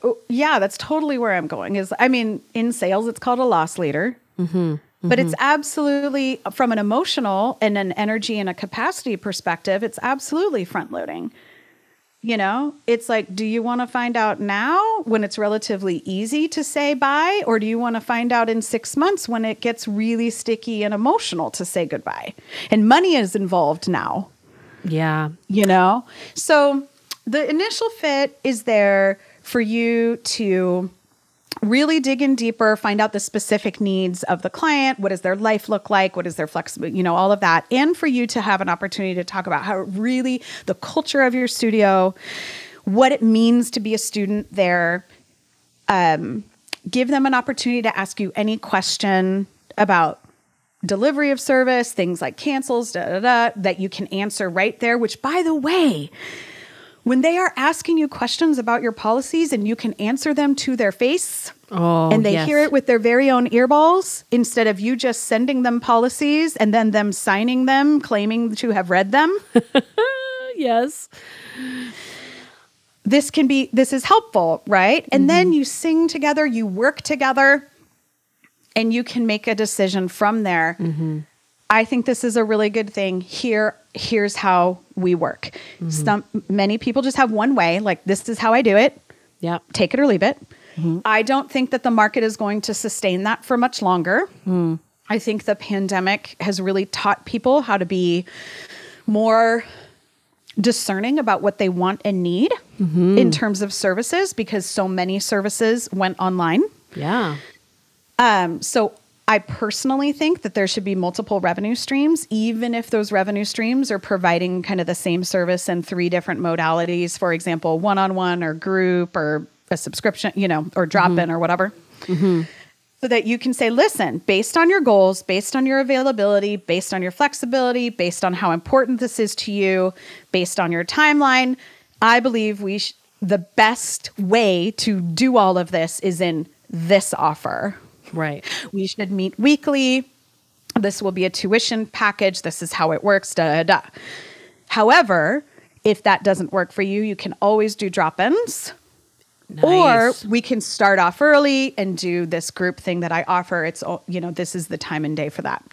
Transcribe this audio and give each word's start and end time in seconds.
Oh, 0.03 0.19
yeah, 0.29 0.59
that's 0.59 0.79
totally 0.79 1.19
where 1.19 1.33
I'm 1.33 1.47
going. 1.47 1.77
Is 1.77 1.93
I 1.99 2.09
mean, 2.09 2.43
in 2.55 2.73
sales, 2.73 3.09
it's 3.09 3.19
called 3.19 3.39
a 3.39 3.45
loss 3.45 3.79
leader, 3.79 4.17
mm-hmm, 4.39 4.57
mm-hmm. 4.57 5.09
but 5.09 5.19
it's 5.19 5.35
absolutely 5.39 6.41
from 6.53 6.73
an 6.73 6.79
emotional 6.79 7.59
and 7.61 7.79
an 7.79 7.93
energy 7.93 8.39
and 8.39 8.49
a 8.49 8.55
capacity 8.55 9.17
perspective, 9.17 9.83
it's 9.83 9.99
absolutely 10.03 10.65
front 10.65 10.93
loading. 10.93 11.33
You 12.21 12.37
know, 12.37 12.75
it's 12.89 13.09
like, 13.09 13.35
do 13.37 13.45
you 13.45 13.63
want 13.63 13.81
to 13.81 13.87
find 13.87 14.17
out 14.17 14.41
now 14.41 14.81
when 15.05 15.23
it's 15.23 15.39
relatively 15.39 16.03
easy 16.05 16.49
to 16.49 16.65
say 16.65 16.95
bye, 16.95 17.45
or 17.47 17.61
do 17.61 17.67
you 17.67 17.79
want 17.79 17.95
to 17.95 18.01
find 18.01 18.33
out 18.33 18.51
in 18.51 18.61
six 18.61 18.97
months 18.97 19.29
when 19.29 19.45
it 19.45 19.61
gets 19.61 19.87
really 19.87 20.29
sticky 20.31 20.83
and 20.83 20.93
emotional 20.93 21.49
to 21.53 21.65
say 21.65 21.87
goodbye? 21.87 22.35
And 22.73 22.89
money 22.89 23.15
is 23.15 23.37
involved 23.37 23.89
now, 23.89 24.31
yeah. 24.83 25.29
you 25.47 25.65
know? 25.65 26.05
So 26.35 26.89
the 27.25 27.49
initial 27.49 27.89
fit 27.91 28.39
is 28.43 28.65
there 28.65 29.21
for 29.49 29.61
you 29.61 30.17
to 30.19 30.91
really 31.63 31.99
dig 32.01 32.23
in 32.23 32.35
deeper, 32.35 32.77
find 32.77 33.01
out 33.01 33.13
the 33.13 33.21
specific 33.21 33.81
needs 33.81 34.23
of 34.25 34.43
the 34.43 34.51
client. 34.51 35.01
What 35.01 35.09
does 35.09 35.23
their 35.23 35.35
life 35.35 35.69
look 35.69 35.91
like? 35.91 36.15
What 36.15 36.27
is 36.27 36.37
their 36.37 36.47
flexibility? 36.47 36.97
You 36.97 37.03
know, 37.03 37.17
all 37.17 37.33
of 37.33 37.41
that. 37.41 37.67
And 37.71 37.97
for 37.97 38.07
you 38.07 38.27
to 38.29 38.41
have 38.41 38.61
an 38.61 38.69
opportunity 38.69 39.15
to 39.15 39.25
talk 39.25 39.47
about 39.47 39.65
how 39.65 39.79
really 39.79 40.43
the 40.67 40.75
culture 40.75 41.23
of 41.23 41.35
your 41.35 41.49
studio, 41.49 42.15
what 42.85 43.11
it 43.11 43.23
means 43.23 43.71
to 43.73 43.81
be 43.81 43.95
a 43.95 43.99
student 43.99 44.53
there. 44.53 45.05
Um, 45.89 46.45
give 46.89 47.09
them 47.09 47.27
an 47.27 47.35
opportunity 47.35 47.83
to 47.83 47.99
ask 47.99 48.21
you 48.21 48.33
any 48.37 48.59
question 48.59 49.47
about 49.77 50.21
delivery 50.85 51.31
of 51.31 51.41
service, 51.41 51.93
things 51.93 52.21
like 52.21 52.37
cancels, 52.37 52.93
da, 52.93 53.09
da, 53.09 53.21
da, 53.21 53.51
that 53.57 53.81
you 53.81 53.89
can 53.89 54.07
answer 54.09 54.49
right 54.49 54.79
there, 54.81 54.97
which 54.97 55.21
by 55.23 55.43
the 55.43 55.55
way, 55.55 56.11
when 57.09 57.23
they 57.23 57.39
are 57.39 57.53
asking 57.57 57.99
you 57.99 58.07
questions 58.09 58.59
about 58.59 58.83
your 58.83 58.93
policies 58.93 59.53
and 59.53 59.67
you 59.67 59.75
can 59.75 59.93
answer 59.95 60.35
them 60.35 60.55
to 60.55 60.77
their 60.77 60.93
face 60.93 61.53
Oh, 61.71 62.11
and 62.11 62.25
they 62.25 62.33
yes. 62.33 62.47
hear 62.47 62.59
it 62.61 62.73
with 62.73 62.87
their 62.87 62.99
very 62.99 63.31
own 63.31 63.49
earballs 63.51 64.25
instead 64.31 64.67
of 64.67 64.81
you 64.81 64.97
just 64.97 65.25
sending 65.25 65.63
them 65.63 65.81
policies 65.81 66.57
and 66.57 66.73
then 66.73 66.93
them 66.93 67.13
signing 67.13 67.67
them 67.67 68.01
claiming 68.01 68.55
to 68.57 68.71
have 68.71 68.91
read 68.91 69.13
them. 69.13 69.37
Yes. 70.57 71.09
this 73.05 73.31
can 73.31 73.47
be 73.47 73.71
this 73.73 73.93
is 73.93 74.03
helpful 74.05 74.61
right? 74.67 75.07
And 75.13 75.31
then 75.31 75.47
mm-hmm. 75.47 75.53
you 75.53 75.65
sing 75.65 76.09
together 76.09 76.45
you 76.45 76.67
work 76.67 77.03
together 77.03 77.69
and 78.75 78.93
you 78.93 79.05
can 79.05 79.25
make 79.25 79.47
a 79.47 79.55
decision 79.55 80.09
from 80.09 80.43
there 80.43 80.77
mm-hmm. 80.81 81.21
I 81.71 81.85
think 81.85 82.07
this 82.07 82.25
is 82.25 82.37
a 82.37 82.45
really 82.45 82.71
good 82.71 82.91
thing. 82.91 83.21
Here 83.21 83.77
here's 83.95 84.37
how 84.37 84.79
we 84.95 85.15
work. 85.15 85.51
Mm-hmm. 85.77 85.91
Some 85.91 86.25
many 86.49 86.79
people 86.79 87.03
just 87.03 87.17
have 87.17 87.31
one 87.31 87.55
way 87.55 87.81
like 87.81 88.05
this 88.05 88.29
is 88.29 88.39
how 88.39 88.53
i 88.55 88.63
do 88.63 88.77
it. 88.77 89.01
Yeah. 89.41 89.59
take 89.73 89.95
it 89.95 90.01
or 90.01 90.07
leave 90.07 90.23
it. 90.23 90.37
Mm-hmm. 90.77 91.01
I 91.05 91.23
don't 91.23 91.51
think 91.51 91.71
that 91.71 91.83
the 91.83 91.91
market 91.91 92.23
is 92.23 92.37
going 92.37 92.61
to 92.63 92.75
sustain 92.75 93.25
that 93.25 93.45
for 93.45 93.57
much 93.57 93.83
longer. 93.83 94.27
Hmm. 94.45 94.77
I 95.09 95.19
think 95.19 95.45
the 95.45 95.57
pandemic 95.57 96.37
has 96.41 96.61
really 96.61 96.87
taught 96.87 97.25
people 97.25 97.63
how 97.63 97.79
to 97.79 97.87
be 97.87 98.25
more 99.07 99.65
discerning 100.61 101.19
about 101.19 101.41
what 101.41 101.59
they 101.59 101.69
want 101.69 102.01
and 102.05 102.23
need 102.23 102.53
mm-hmm. 102.81 103.17
in 103.17 103.31
terms 103.31 103.63
of 103.63 103.73
services 103.73 104.33
because 104.33 104.67
so 104.67 104.87
many 104.87 105.19
services 105.19 105.89
went 105.93 106.19
online. 106.19 106.63
Yeah. 106.95 107.37
Um, 108.19 108.61
so 108.61 108.93
I 109.29 109.41
personally 109.41 110.13
think 110.13 110.41
that 110.41 110.55
there 110.55 110.67
should 110.67 110.85
be 110.85 110.95
multiple 110.95 111.39
revenue 111.39 111.75
streams, 111.75 112.27
even 112.31 112.75
if 112.75 112.89
those 112.89 113.13
revenue 113.13 113.45
streams 113.45 113.91
are 113.91 113.99
providing 113.99 114.63
kind 114.63 114.81
of 114.81 114.87
the 114.87 114.95
same 114.95 115.23
service 115.23 115.69
in 115.69 115.83
three 115.83 116.09
different 116.09 116.41
modalities. 116.41 117.19
For 117.19 117.35
example, 117.35 117.79
one 117.79 117.99
on 117.99 118.15
one 118.15 118.43
or 118.43 118.55
group 118.55 119.15
or 119.15 119.47
a 119.71 119.77
subscription, 119.77 120.33
you 120.35 120.49
know, 120.49 120.67
or 120.77 120.87
drop 120.87 121.11
in 121.11 121.17
mm-hmm. 121.17 121.31
or 121.31 121.39
whatever. 121.39 121.75
Mm-hmm. 122.03 122.43
So 123.03 123.09
that 123.09 123.27
you 123.27 123.39
can 123.39 123.53
say, 123.53 123.69
listen, 123.69 124.19
based 124.19 124.57
on 124.57 124.71
your 124.71 124.81
goals, 124.81 125.23
based 125.23 125.55
on 125.55 125.67
your 125.67 125.79
availability, 125.79 126.57
based 126.57 126.95
on 126.95 127.03
your 127.03 127.13
flexibility, 127.13 127.91
based 127.91 128.25
on 128.25 128.33
how 128.33 128.51
important 128.53 128.99
this 128.99 129.21
is 129.21 129.35
to 129.37 129.53
you, 129.53 129.93
based 130.33 130.59
on 130.59 130.73
your 130.73 130.87
timeline, 130.87 131.57
I 132.01 132.21
believe 132.21 132.63
we 132.63 132.79
sh- 132.79 132.95
the 133.21 133.39
best 133.39 134.11
way 134.19 134.71
to 134.79 135.01
do 135.01 135.37
all 135.37 135.59
of 135.59 135.71
this 135.71 136.01
is 136.01 136.21
in 136.23 136.49
this 136.71 137.13
offer. 137.13 137.77
Right. 138.13 138.45
We 138.73 138.87
should 138.87 139.11
meet 139.11 139.39
weekly. 139.39 140.09
This 140.75 141.03
will 141.03 141.13
be 141.13 141.25
a 141.25 141.31
tuition 141.31 141.87
package. 141.87 142.43
This 142.43 142.63
is 142.63 142.73
how 142.73 142.93
it 142.93 143.03
works. 143.03 143.35
Da 143.35 143.63
da. 143.63 143.81
da. 143.81 143.89
However, 144.69 145.45
if 145.85 146.03
that 146.03 146.23
doesn't 146.23 146.53
work 146.53 146.73
for 146.73 146.83
you, 146.83 147.03
you 147.03 147.17
can 147.17 147.35
always 147.41 147.75
do 147.75 147.89
drop 147.91 148.21
ins. 148.21 148.73
Or 149.63 150.13
we 150.29 150.43
can 150.43 150.61
start 150.61 150.99
off 150.99 151.23
early 151.23 151.75
and 151.79 151.97
do 151.97 152.27
this 152.27 152.51
group 152.51 152.79
thing 152.79 153.01
that 153.01 153.13
I 153.13 153.25
offer. 153.27 153.65
It's 153.65 153.83
all- 153.83 154.05
you 154.07 154.21
know 154.21 154.31
this 154.31 154.55
is 154.55 154.69
the 154.69 154.77
time 154.77 155.05
and 155.07 155.17
day 155.17 155.31
for 155.31 155.41
that. 155.43 155.65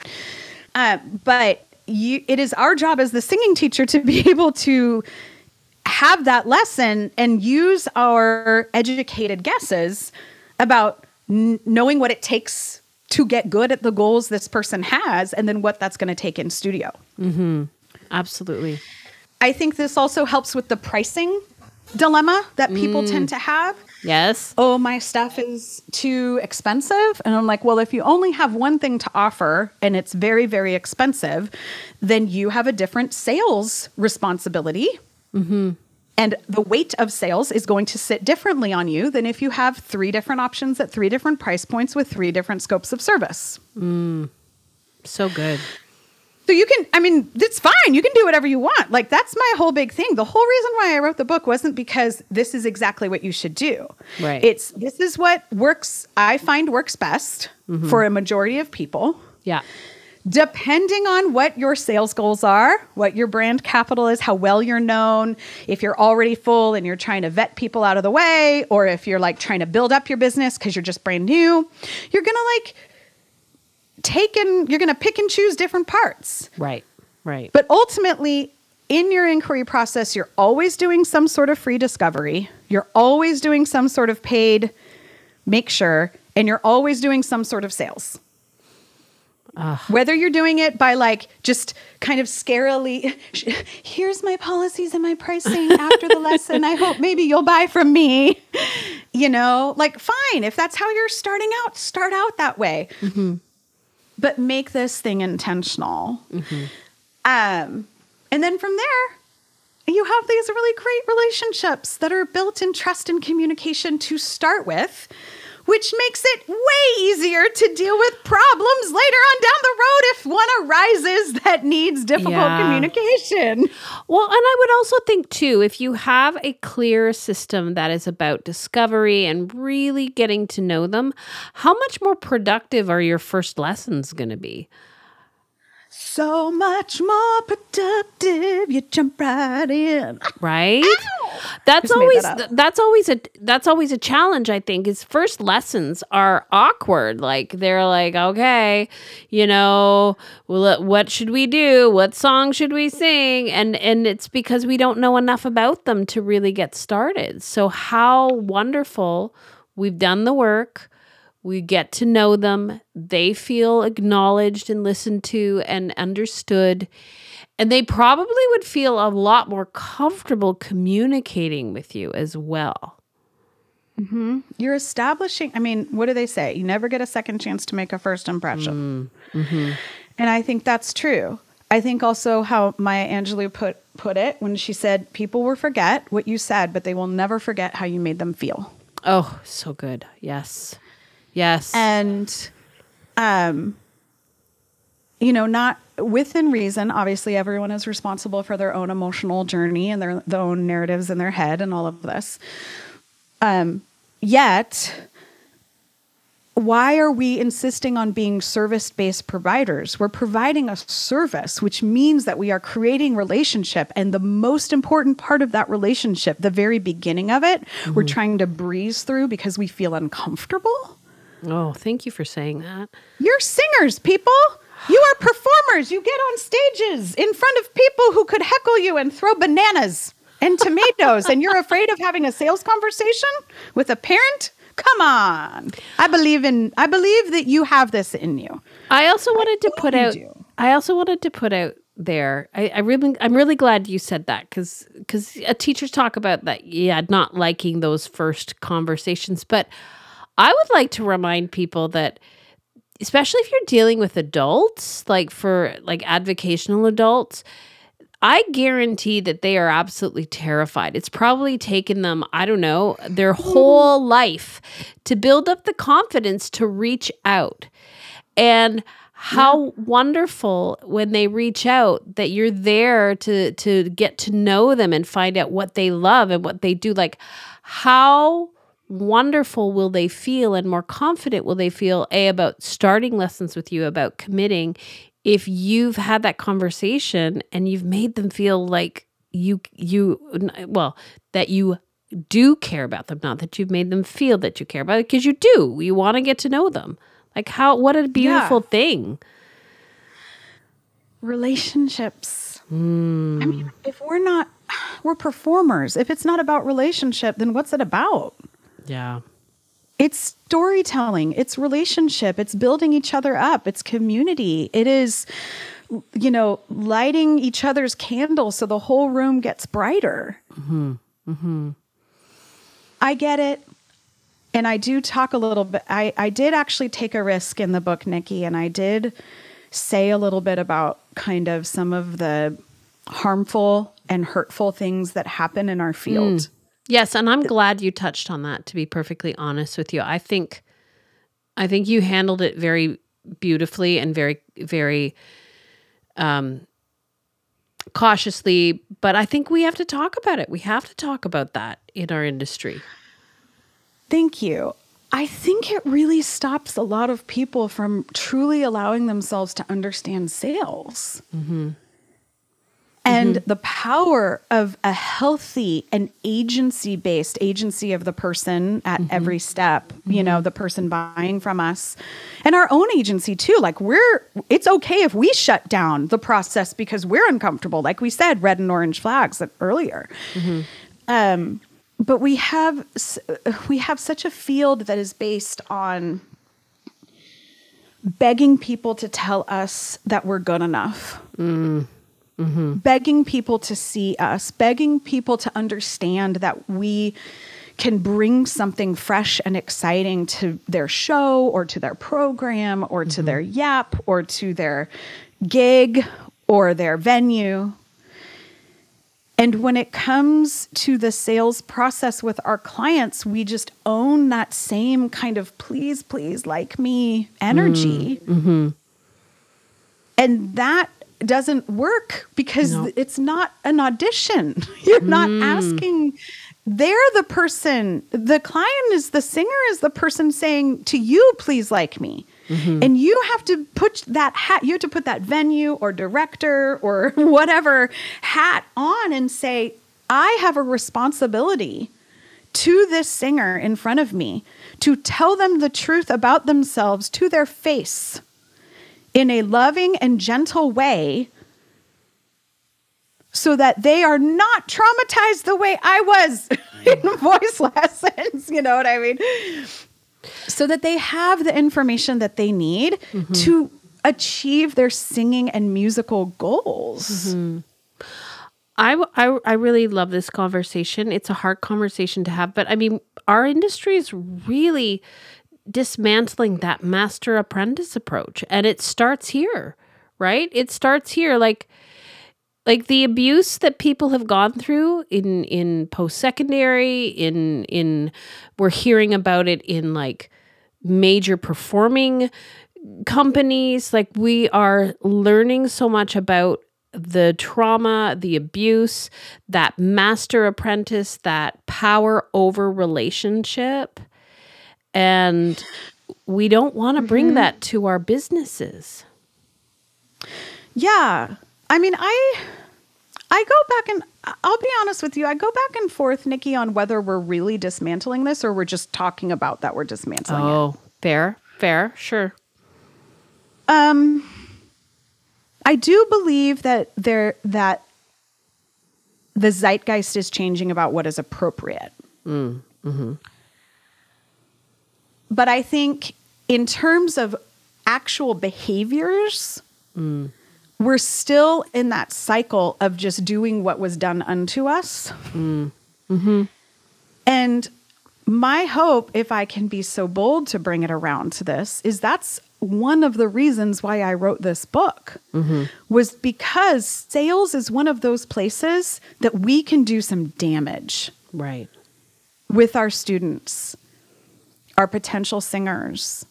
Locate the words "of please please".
415.38-416.46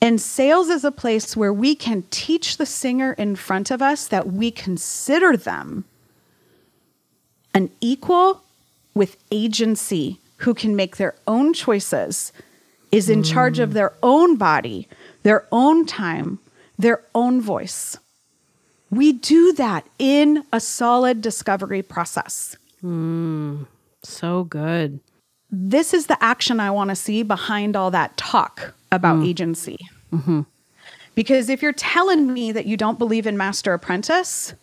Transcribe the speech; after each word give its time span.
And 0.00 0.20
sales 0.20 0.68
is 0.68 0.84
a 0.84 0.92
place 0.92 1.36
where 1.36 1.52
we 1.52 1.74
can 1.74 2.04
teach 2.10 2.56
the 2.56 2.66
singer 2.66 3.12
in 3.14 3.36
front 3.36 3.70
of 3.70 3.80
us 3.80 4.06
that 4.08 4.32
we 4.32 4.50
consider 4.50 5.36
them 5.36 5.84
an 7.54 7.70
equal 7.80 8.42
with 8.94 9.16
agency 9.30 10.20
who 10.38 10.52
can 10.52 10.76
make 10.76 10.96
their 10.96 11.14
own 11.26 11.54
choices, 11.54 12.32
is 12.92 13.08
in 13.08 13.22
charge 13.22 13.58
of 13.58 13.72
their 13.72 13.94
own 14.02 14.36
body, 14.36 14.86
their 15.22 15.46
own 15.50 15.86
time, 15.86 16.38
their 16.78 17.02
own 17.14 17.40
voice. 17.40 17.98
We 18.90 19.12
do 19.12 19.52
that 19.54 19.86
in 19.98 20.44
a 20.52 20.60
solid 20.60 21.20
discovery 21.20 21.82
process. 21.82 22.56
Hmm. 22.80 23.64
So 24.02 24.44
good. 24.44 25.00
This 25.50 25.94
is 25.94 26.06
the 26.06 26.22
action 26.22 26.60
I 26.60 26.70
want 26.70 26.90
to 26.90 26.96
see 26.96 27.22
behind 27.22 27.76
all 27.76 27.90
that 27.92 28.16
talk 28.16 28.74
about 28.90 29.18
mm. 29.18 29.28
agency. 29.28 29.78
Mm-hmm. 30.12 30.42
Because 31.14 31.48
if 31.48 31.62
you're 31.62 31.72
telling 31.72 32.32
me 32.32 32.52
that 32.52 32.66
you 32.66 32.76
don't 32.76 32.98
believe 32.98 33.26
in 33.26 33.36
master 33.36 33.72
apprentice, 33.72 34.54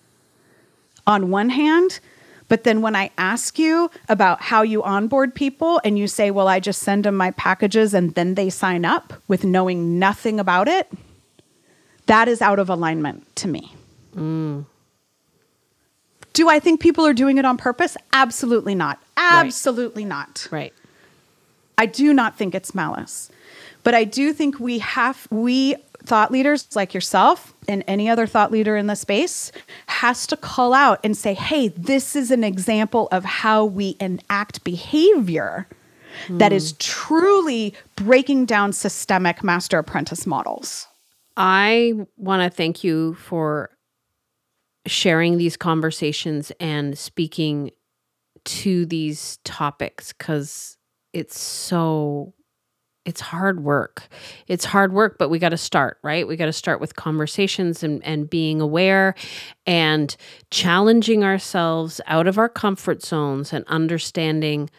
on 1.05 1.29
one 1.29 1.49
hand, 1.49 1.99
but 2.47 2.63
then 2.63 2.81
when 2.81 2.95
I 2.95 3.11
ask 3.17 3.57
you 3.57 3.89
about 4.09 4.41
how 4.41 4.61
you 4.61 4.83
onboard 4.83 5.33
people 5.33 5.81
and 5.83 5.97
you 5.97 6.07
say, 6.07 6.31
well, 6.31 6.47
I 6.47 6.59
just 6.59 6.81
send 6.81 7.05
them 7.05 7.15
my 7.15 7.31
packages 7.31 7.93
and 7.93 8.13
then 8.15 8.35
they 8.35 8.49
sign 8.49 8.85
up 8.85 9.13
with 9.27 9.43
knowing 9.43 9.99
nothing 9.99 10.39
about 10.39 10.67
it, 10.67 10.91
that 12.05 12.27
is 12.27 12.41
out 12.41 12.59
of 12.59 12.69
alignment 12.69 13.35
to 13.37 13.47
me. 13.47 13.73
Mm. 14.15 14.65
Do 16.33 16.49
I 16.49 16.59
think 16.59 16.81
people 16.81 17.05
are 17.05 17.13
doing 17.13 17.37
it 17.37 17.45
on 17.45 17.57
purpose? 17.57 17.95
Absolutely 18.11 18.75
not. 18.75 18.99
Absolutely 19.17 20.03
not. 20.03 20.47
Right. 20.51 20.73
I 21.77 21.85
do 21.85 22.13
not 22.13 22.37
think 22.37 22.55
it's 22.55 22.75
malice. 22.75 23.31
But 23.83 23.93
I 23.93 24.03
do 24.03 24.33
think 24.33 24.59
we 24.59 24.79
have, 24.79 25.27
we 25.29 25.75
thought 26.03 26.31
leaders 26.31 26.75
like 26.75 26.93
yourself 26.93 27.53
and 27.67 27.83
any 27.87 28.09
other 28.09 28.27
thought 28.27 28.51
leader 28.51 28.75
in 28.75 28.87
the 28.87 28.95
space 28.95 29.51
has 29.87 30.27
to 30.27 30.37
call 30.37 30.73
out 30.73 30.99
and 31.03 31.15
say, 31.15 31.33
hey, 31.33 31.69
this 31.69 32.15
is 32.15 32.31
an 32.31 32.43
example 32.43 33.07
of 33.11 33.23
how 33.23 33.65
we 33.65 33.95
enact 33.99 34.63
behavior 34.63 35.67
that 36.29 36.53
is 36.53 36.71
hmm. 36.71 36.77
truly 36.79 37.73
breaking 37.95 38.45
down 38.45 38.71
systemic 38.71 39.43
master 39.43 39.79
apprentice 39.79 40.27
models. 40.27 40.87
I 41.35 41.93
want 42.17 42.43
to 42.43 42.55
thank 42.55 42.83
you 42.83 43.15
for 43.15 43.71
sharing 44.85 45.37
these 45.37 45.57
conversations 45.57 46.51
and 46.59 46.97
speaking 46.97 47.71
to 48.45 48.85
these 48.85 49.37
topics 49.45 50.13
because 50.13 50.77
it's 51.13 51.39
so 51.39 52.33
it's 53.05 53.19
hard 53.19 53.61
work. 53.61 54.07
It's 54.47 54.65
hard 54.65 54.93
work 54.93 55.17
but 55.17 55.29
we 55.29 55.39
got 55.39 55.49
to 55.49 55.57
start 55.57 55.97
right? 56.03 56.27
We 56.27 56.35
got 56.35 56.45
to 56.45 56.53
start 56.53 56.81
with 56.81 56.95
conversations 56.95 57.83
and, 57.83 58.03
and 58.03 58.29
being 58.29 58.59
aware 58.59 59.15
and 59.65 60.15
challenging 60.51 61.23
ourselves 61.23 62.01
out 62.07 62.27
of 62.27 62.37
our 62.37 62.49
comfort 62.49 63.03
zones 63.03 63.53
and 63.53 63.65
understanding 63.67 64.69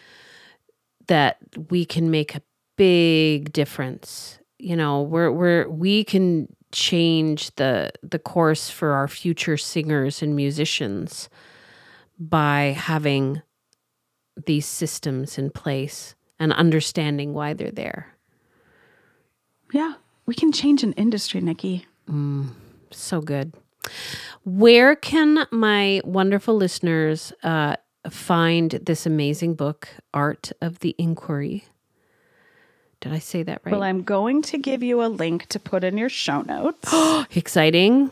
that 1.06 1.38
we 1.70 1.84
can 1.84 2.10
make 2.10 2.34
a 2.34 2.42
big 2.76 3.52
difference. 3.52 4.38
You 4.58 4.76
know 4.76 5.02
we're 5.02 5.30
we're 5.30 5.68
we 5.68 6.04
can 6.04 6.48
change 6.74 7.54
the 7.54 7.90
the 8.02 8.18
course 8.18 8.68
for 8.68 8.92
our 8.92 9.08
future 9.08 9.56
singers 9.56 10.20
and 10.22 10.34
musicians 10.34 11.28
by 12.18 12.74
having 12.76 13.42
these 14.46 14.66
systems 14.66 15.38
in 15.38 15.50
place 15.50 16.14
and 16.38 16.52
understanding 16.52 17.32
why 17.32 17.54
they're 17.54 17.70
there. 17.70 18.16
Yeah, 19.72 19.94
we 20.26 20.34
can 20.34 20.52
change 20.52 20.82
an 20.82 20.92
industry, 20.94 21.40
Nikki. 21.40 21.86
so 22.90 23.20
good. 23.20 23.54
Where 24.44 24.96
can 24.96 25.46
my 25.50 26.00
wonderful 26.04 26.54
listeners 26.54 27.32
uh, 27.42 27.76
find 28.10 28.72
this 28.72 29.06
amazing 29.06 29.54
book 29.54 29.88
art 30.12 30.50
of 30.60 30.80
the 30.80 30.94
inquiry 30.98 31.64
did 33.04 33.12
i 33.12 33.18
say 33.18 33.42
that 33.42 33.60
right 33.64 33.72
Well, 33.72 33.82
I'm 33.82 34.02
going 34.02 34.40
to 34.42 34.56
give 34.58 34.82
you 34.82 35.02
a 35.04 35.08
link 35.08 35.46
to 35.48 35.60
put 35.60 35.84
in 35.84 35.98
your 35.98 36.08
show 36.08 36.40
notes. 36.40 36.92
exciting 37.36 38.10